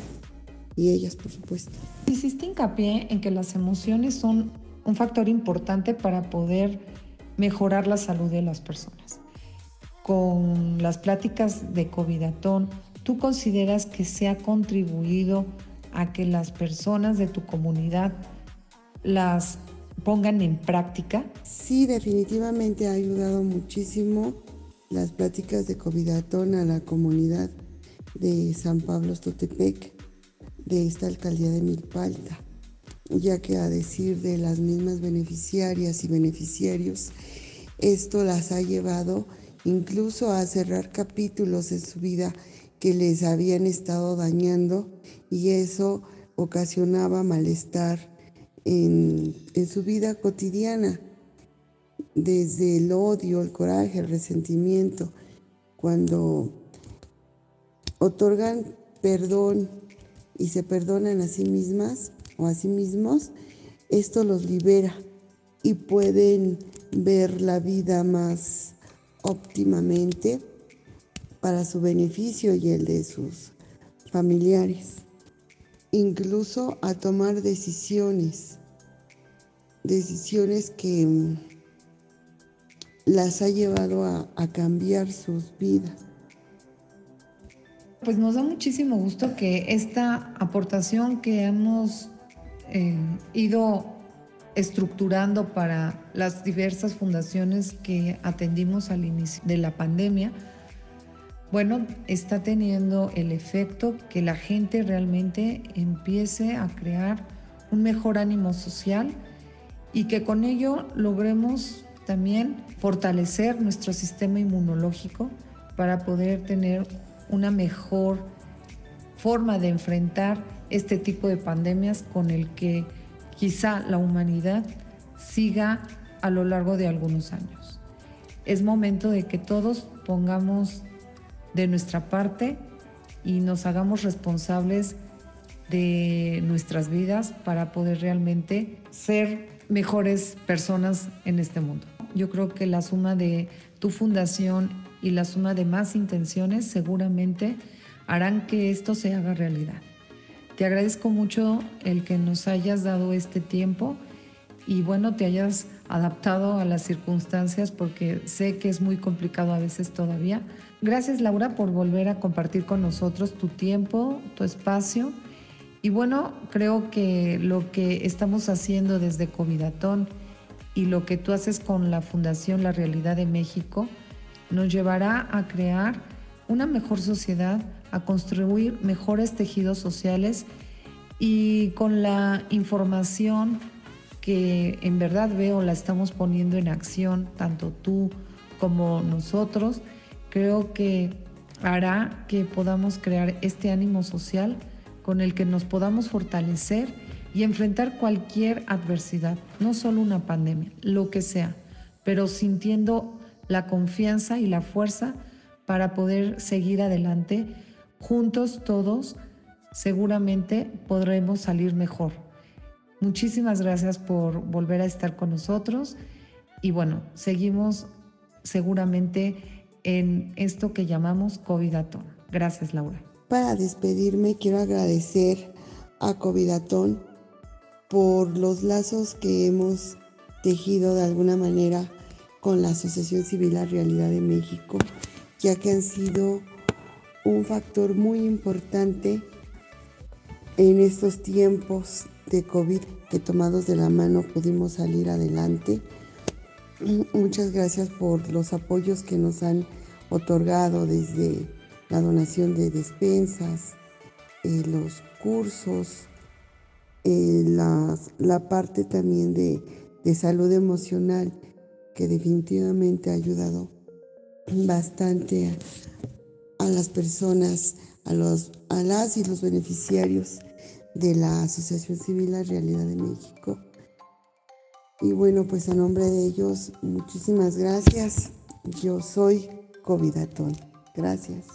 y 0.77 0.91
ellas, 0.91 1.17
por 1.17 1.33
supuesto. 1.33 1.71
Hiciste 2.07 2.45
hincapié 2.45 3.07
en 3.09 3.19
que 3.19 3.29
las 3.29 3.55
emociones 3.55 4.15
son 4.15 4.53
un 4.85 4.95
factor 4.95 5.27
importante 5.27 5.93
para 5.93 6.29
poder 6.29 6.79
mejorar 7.35 7.87
la 7.87 7.97
salud 7.97 8.31
de 8.31 8.41
las 8.41 8.61
personas. 8.61 9.19
Con 10.01 10.81
las 10.81 10.97
pláticas 10.97 11.73
de 11.73 11.89
Covidatón, 11.89 12.69
¿tú 13.03 13.17
consideras 13.17 13.85
que 13.85 14.05
se 14.05 14.29
ha 14.29 14.37
contribuido 14.37 15.45
a 15.91 16.13
que 16.13 16.25
las 16.25 16.53
personas 16.53 17.17
de 17.17 17.27
tu 17.27 17.45
comunidad 17.45 18.13
las 19.03 19.57
pongan 20.03 20.41
en 20.41 20.59
práctica? 20.59 21.25
Sí, 21.43 21.85
definitivamente 21.85 22.87
ha 22.87 22.93
ayudado 22.93 23.43
muchísimo 23.43 24.33
las 24.89 25.11
pláticas 25.11 25.67
de 25.67 25.77
Covidatón 25.77 26.55
a 26.55 26.65
la 26.65 26.81
comunidad 26.81 27.49
de 28.15 28.53
San 28.53 28.81
Pablo 28.81 29.15
Totepec, 29.15 29.93
de 30.65 30.87
esta 30.87 31.07
alcaldía 31.07 31.49
de 31.49 31.61
Milpalta, 31.61 32.39
ya 33.09 33.41
que 33.41 33.57
a 33.57 33.69
decir 33.69 34.21
de 34.21 34.37
las 34.37 34.59
mismas 34.59 35.01
beneficiarias 35.01 36.03
y 36.03 36.07
beneficiarios, 36.07 37.11
esto 37.77 38.23
las 38.23 38.51
ha 38.51 38.61
llevado 38.61 39.27
incluso 39.63 40.31
a 40.31 40.45
cerrar 40.45 40.91
capítulos 40.91 41.71
en 41.71 41.81
su 41.81 41.99
vida 41.99 42.33
que 42.79 42.93
les 42.93 43.23
habían 43.23 43.65
estado 43.65 44.15
dañando 44.15 44.89
y 45.29 45.49
eso 45.49 46.03
ocasionaba 46.35 47.23
malestar 47.23 48.11
en, 48.65 49.35
su 49.67 49.83
vida 49.83 50.15
cotidiana 50.15 50.99
desde 52.15 52.77
el 52.77 52.91
odio, 52.91 53.41
el 53.41 53.51
coraje, 53.51 53.99
el 53.99 54.09
resentimiento, 54.09 55.11
cuando 55.77 56.51
otorgan 57.99 58.75
perdón 59.01 59.69
y 60.37 60.49
se 60.49 60.63
perdonan 60.63 61.21
a 61.21 61.27
sí 61.27 61.45
mismas 61.45 62.11
o 62.37 62.45
a 62.45 62.53
sí 62.53 62.67
mismos, 62.67 63.31
esto 63.89 64.23
los 64.23 64.45
libera 64.45 64.95
y 65.63 65.73
pueden 65.75 66.57
ver 66.95 67.41
la 67.41 67.59
vida 67.59 68.03
más 68.03 68.73
óptimamente 69.21 70.39
para 71.39 71.65
su 71.65 71.81
beneficio 71.81 72.55
y 72.55 72.69
el 72.69 72.85
de 72.85 73.03
sus 73.03 73.51
familiares. 74.11 74.97
Incluso 75.91 76.77
a 76.81 76.93
tomar 76.93 77.41
decisiones, 77.41 78.59
decisiones 79.83 80.71
que 80.71 81.35
las 83.05 83.41
ha 83.41 83.49
llevado 83.49 84.05
a, 84.05 84.47
cambiar 84.47 85.11
sus 85.11 85.51
vidas. 85.59 86.05
Pues 88.03 88.17
nos 88.17 88.35
da 88.35 88.43
muchísimo 88.43 88.95
gusto 88.97 89.35
que 89.35 89.65
esta 89.69 90.33
aportación 90.39 91.21
que 91.21 91.43
hemos 91.43 92.09
eh, 92.69 92.97
ido 93.33 93.85
estructurando 94.55 95.53
para 95.53 95.99
las 96.13 96.43
diversas 96.43 96.95
fundaciones 96.95 97.73
que 97.83 98.19
atendimos 98.23 98.89
al 98.89 99.05
inicio 99.05 99.43
de 99.45 99.57
la 99.57 99.75
pandemia, 99.75 100.31
bueno, 101.51 101.85
está 102.07 102.43
teniendo 102.43 103.11
el 103.15 103.31
efecto 103.31 103.95
que 104.09 104.21
la 104.21 104.35
gente 104.35 104.83
realmente 104.83 105.63
empiece 105.75 106.55
a 106.55 106.67
crear 106.67 107.25
un 107.71 107.83
mejor 107.83 108.17
ánimo 108.17 108.53
social 108.53 109.11
y 109.91 110.05
que 110.05 110.23
con 110.23 110.45
ello 110.45 110.87
logremos 110.95 111.85
también 112.05 112.55
fortalecer 112.79 113.61
nuestro 113.61 113.91
sistema 113.91 114.39
inmunológico 114.39 115.29
para 115.75 116.05
poder 116.05 116.43
tener 116.43 116.87
una 117.29 117.51
mejor 117.51 118.19
forma 119.17 119.59
de 119.59 119.69
enfrentar 119.69 120.37
este 120.69 120.97
tipo 120.97 121.27
de 121.27 121.37
pandemias 121.37 122.05
con 122.13 122.31
el 122.31 122.49
que 122.51 122.85
quizá 123.35 123.81
la 123.81 123.97
humanidad 123.97 124.63
siga 125.17 125.81
a 126.21 126.29
lo 126.29 126.45
largo 126.45 126.77
de 126.77 126.87
algunos 126.87 127.33
años. 127.33 127.79
Es 128.45 128.63
momento 128.63 129.09
de 129.09 129.23
que 129.23 129.37
todos 129.37 129.87
pongamos 130.05 130.83
de 131.53 131.67
nuestra 131.67 132.09
parte 132.09 132.57
y 133.23 133.39
nos 133.39 133.65
hagamos 133.65 134.03
responsables 134.03 134.95
de 135.69 136.41
nuestras 136.43 136.89
vidas 136.89 137.33
para 137.45 137.71
poder 137.71 138.01
realmente 138.01 138.77
ser 138.89 139.49
mejores 139.69 140.37
personas 140.45 141.09
en 141.25 141.39
este 141.39 141.61
mundo. 141.61 141.87
Yo 142.13 142.29
creo 142.29 142.49
que 142.49 142.65
la 142.65 142.81
suma 142.81 143.15
de 143.15 143.47
tu 143.79 143.89
fundación 143.89 144.69
y 145.01 145.11
la 145.11 145.23
suma 145.23 145.53
de 145.53 145.65
más 145.65 145.95
intenciones 145.95 146.65
seguramente 146.65 147.55
harán 148.05 148.47
que 148.47 148.69
esto 148.69 148.95
se 148.95 149.15
haga 149.15 149.33
realidad. 149.33 149.81
Te 150.57 150.65
agradezco 150.65 151.09
mucho 151.09 151.59
el 151.85 152.03
que 152.03 152.17
nos 152.17 152.47
hayas 152.47 152.83
dado 152.83 153.13
este 153.13 153.39
tiempo 153.39 153.95
y 154.67 154.81
bueno, 154.81 155.15
te 155.15 155.25
hayas 155.25 155.67
adaptado 155.95 156.59
a 156.59 156.65
las 156.65 156.83
circunstancias 156.83 157.71
porque 157.71 158.21
sé 158.25 158.57
que 158.57 158.69
es 158.69 158.81
muy 158.81 158.97
complicado 158.97 159.53
a 159.53 159.59
veces 159.59 159.91
todavía. 159.91 160.41
Gracias 160.81 161.21
Laura 161.21 161.55
por 161.55 161.71
volver 161.71 162.07
a 162.09 162.19
compartir 162.19 162.65
con 162.65 162.81
nosotros 162.81 163.33
tu 163.33 163.47
tiempo, 163.47 164.21
tu 164.35 164.43
espacio 164.43 165.11
y 165.81 165.89
bueno, 165.89 166.33
creo 166.51 166.91
que 166.91 167.39
lo 167.39 167.71
que 167.71 168.05
estamos 168.05 168.49
haciendo 168.49 168.99
desde 168.99 169.27
Covidatón 169.27 170.07
y 170.75 170.85
lo 170.85 171.05
que 171.05 171.17
tú 171.17 171.33
haces 171.33 171.59
con 171.59 171.89
la 171.89 172.01
Fundación 172.01 172.63
La 172.63 172.71
Realidad 172.71 173.15
de 173.15 173.25
México 173.25 173.87
nos 174.51 174.71
llevará 174.71 175.27
a 175.31 175.47
crear 175.47 175.95
una 176.47 176.67
mejor 176.67 176.99
sociedad, 176.99 177.61
a 177.91 178.01
construir 178.01 178.77
mejores 178.83 179.35
tejidos 179.35 179.79
sociales 179.79 180.45
y 181.17 181.69
con 181.71 182.03
la 182.03 182.43
información 182.49 183.59
que 184.21 184.77
en 184.81 184.99
verdad 184.99 185.29
veo 185.35 185.61
la 185.61 185.71
estamos 185.71 186.11
poniendo 186.11 186.57
en 186.57 186.67
acción, 186.67 187.27
tanto 187.37 187.71
tú 187.81 188.11
como 188.59 189.01
nosotros, 189.01 189.81
creo 190.29 190.73
que 190.73 191.09
hará 191.63 192.25
que 192.27 192.45
podamos 192.45 192.99
crear 192.99 193.35
este 193.41 193.71
ánimo 193.71 194.03
social 194.03 194.57
con 195.01 195.19
el 195.21 195.33
que 195.33 195.45
nos 195.45 195.65
podamos 195.65 196.09
fortalecer 196.09 196.93
y 197.33 197.43
enfrentar 197.43 197.97
cualquier 197.97 198.63
adversidad, 198.67 199.37
no 199.59 199.73
solo 199.73 200.01
una 200.01 200.25
pandemia, 200.25 200.71
lo 200.81 201.09
que 201.09 201.21
sea, 201.21 201.55
pero 202.03 202.27
sintiendo 202.27 203.19
la 203.47 203.67
confianza 203.67 204.39
y 204.39 204.47
la 204.47 204.61
fuerza 204.61 205.15
para 205.65 205.93
poder 205.93 206.39
seguir 206.39 206.81
adelante. 206.81 207.47
Juntos 207.99 208.61
todos 208.63 209.15
seguramente 209.71 210.69
podremos 210.87 211.41
salir 211.41 211.73
mejor. 211.73 212.30
Muchísimas 213.01 213.61
gracias 213.61 213.97
por 213.97 214.41
volver 214.41 214.79
a 214.81 214.85
estar 214.85 215.15
con 215.15 215.31
nosotros 215.31 215.97
y 216.61 216.69
bueno, 216.69 217.01
seguimos 217.15 217.87
seguramente 218.43 219.65
en 219.83 220.33
esto 220.35 220.71
que 220.71 220.85
llamamos 220.85 221.39
COVID-atón. 221.39 222.05
Gracias, 222.31 222.75
Laura. 222.75 223.03
Para 223.27 223.55
despedirme 223.55 224.37
quiero 224.37 224.59
agradecer 224.59 225.51
a 225.99 226.13
Covidatón 226.19 227.01
por 227.89 228.37
los 228.37 228.61
lazos 228.61 229.15
que 229.15 229.47
hemos 229.47 229.97
tejido 230.43 230.93
de 230.93 231.03
alguna 231.03 231.37
manera 231.37 231.89
con 232.39 232.61
la 232.61 232.69
Asociación 232.69 233.23
Civil 233.23 233.55
La 233.55 233.65
Realidad 233.65 234.09
de 234.09 234.21
México, 234.21 234.77
ya 235.39 235.55
que 235.55 235.71
han 235.71 235.81
sido 235.81 236.41
un 237.25 237.45
factor 237.45 237.95
muy 237.95 238.19
importante 238.19 239.23
en 240.57 240.79
estos 240.79 241.23
tiempos 241.23 242.05
de 242.31 242.43
COVID. 242.43 242.81
que 243.09 243.19
tomados 243.19 243.67
de 243.67 243.75
la 243.75 243.89
mano 243.89 244.23
pudimos 244.23 244.73
salir 244.73 245.09
adelante. 245.09 245.81
Muchas 247.13 247.51
gracias 247.51 247.89
por 247.89 248.31
los 248.31 248.53
apoyos 248.53 249.03
que 249.03 249.17
nos 249.17 249.43
han 249.43 249.67
otorgado 250.09 250.85
desde 250.85 251.45
la 251.89 251.99
donación 251.99 252.55
de 252.55 252.69
despensas, 252.71 253.73
eh, 254.45 254.63
los 254.65 255.03
cursos, 255.21 256.05
eh, 257.03 257.43
la 257.47 258.47
parte 258.47 258.85
también 258.85 259.33
de, 259.33 259.61
de 260.05 260.15
salud 260.15 260.51
emocional 260.51 261.33
que 261.95 262.07
definitivamente 262.07 263.09
ha 263.09 263.13
ayudado 263.13 263.69
bastante 264.65 265.57
a, 266.59 266.65
las 266.65 266.89
personas, 266.89 267.75
a, 268.05 268.13
los, 268.13 268.51
a 268.69 268.83
las 268.83 269.17
y 269.17 269.23
los 269.23 269.41
beneficiarios 269.41 270.39
de 270.95 271.15
la 271.15 271.43
Asociación 271.43 271.97
Civil 271.97 272.31
La 272.31 272.43
Realidad 272.43 272.85
de 272.85 272.95
México. 272.95 273.57
Y 274.99 275.13
bueno, 275.13 275.45
pues 275.45 275.67
a 275.69 275.73
nombre 275.73 276.03
de 276.03 276.27
ellos, 276.27 276.71
muchísimas 276.81 277.57
gracias. 277.57 278.31
Yo 278.81 279.01
soy 279.01 279.49
Covidatón. 279.83 280.55
Gracias. 280.95 281.47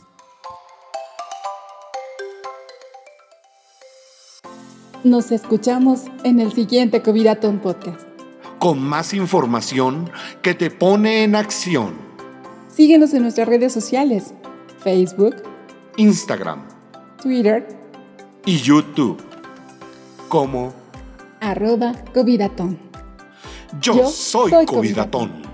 Nos 5.04 5.30
escuchamos 5.30 6.06
en 6.24 6.40
el 6.40 6.52
siguiente 6.52 7.02
Covidatón 7.02 7.60
Podcast. 7.60 8.00
Con 8.58 8.82
más 8.82 9.14
información 9.14 10.10
que 10.42 10.54
te 10.54 10.70
pone 10.70 11.22
en 11.22 11.36
acción. 11.36 11.94
Síguenos 12.74 13.14
en 13.14 13.22
nuestras 13.22 13.46
redes 13.46 13.72
sociales, 13.72 14.34
Facebook, 14.80 15.36
Instagram, 15.96 16.66
Twitter 17.22 17.85
y 18.46 18.58
YouTube. 18.58 19.22
Como 20.28 20.72
arroba 21.40 21.92
Covidatón. 22.14 22.78
Yo, 23.80 24.08
soy, 24.08 24.64
Covidatón. 24.64 25.45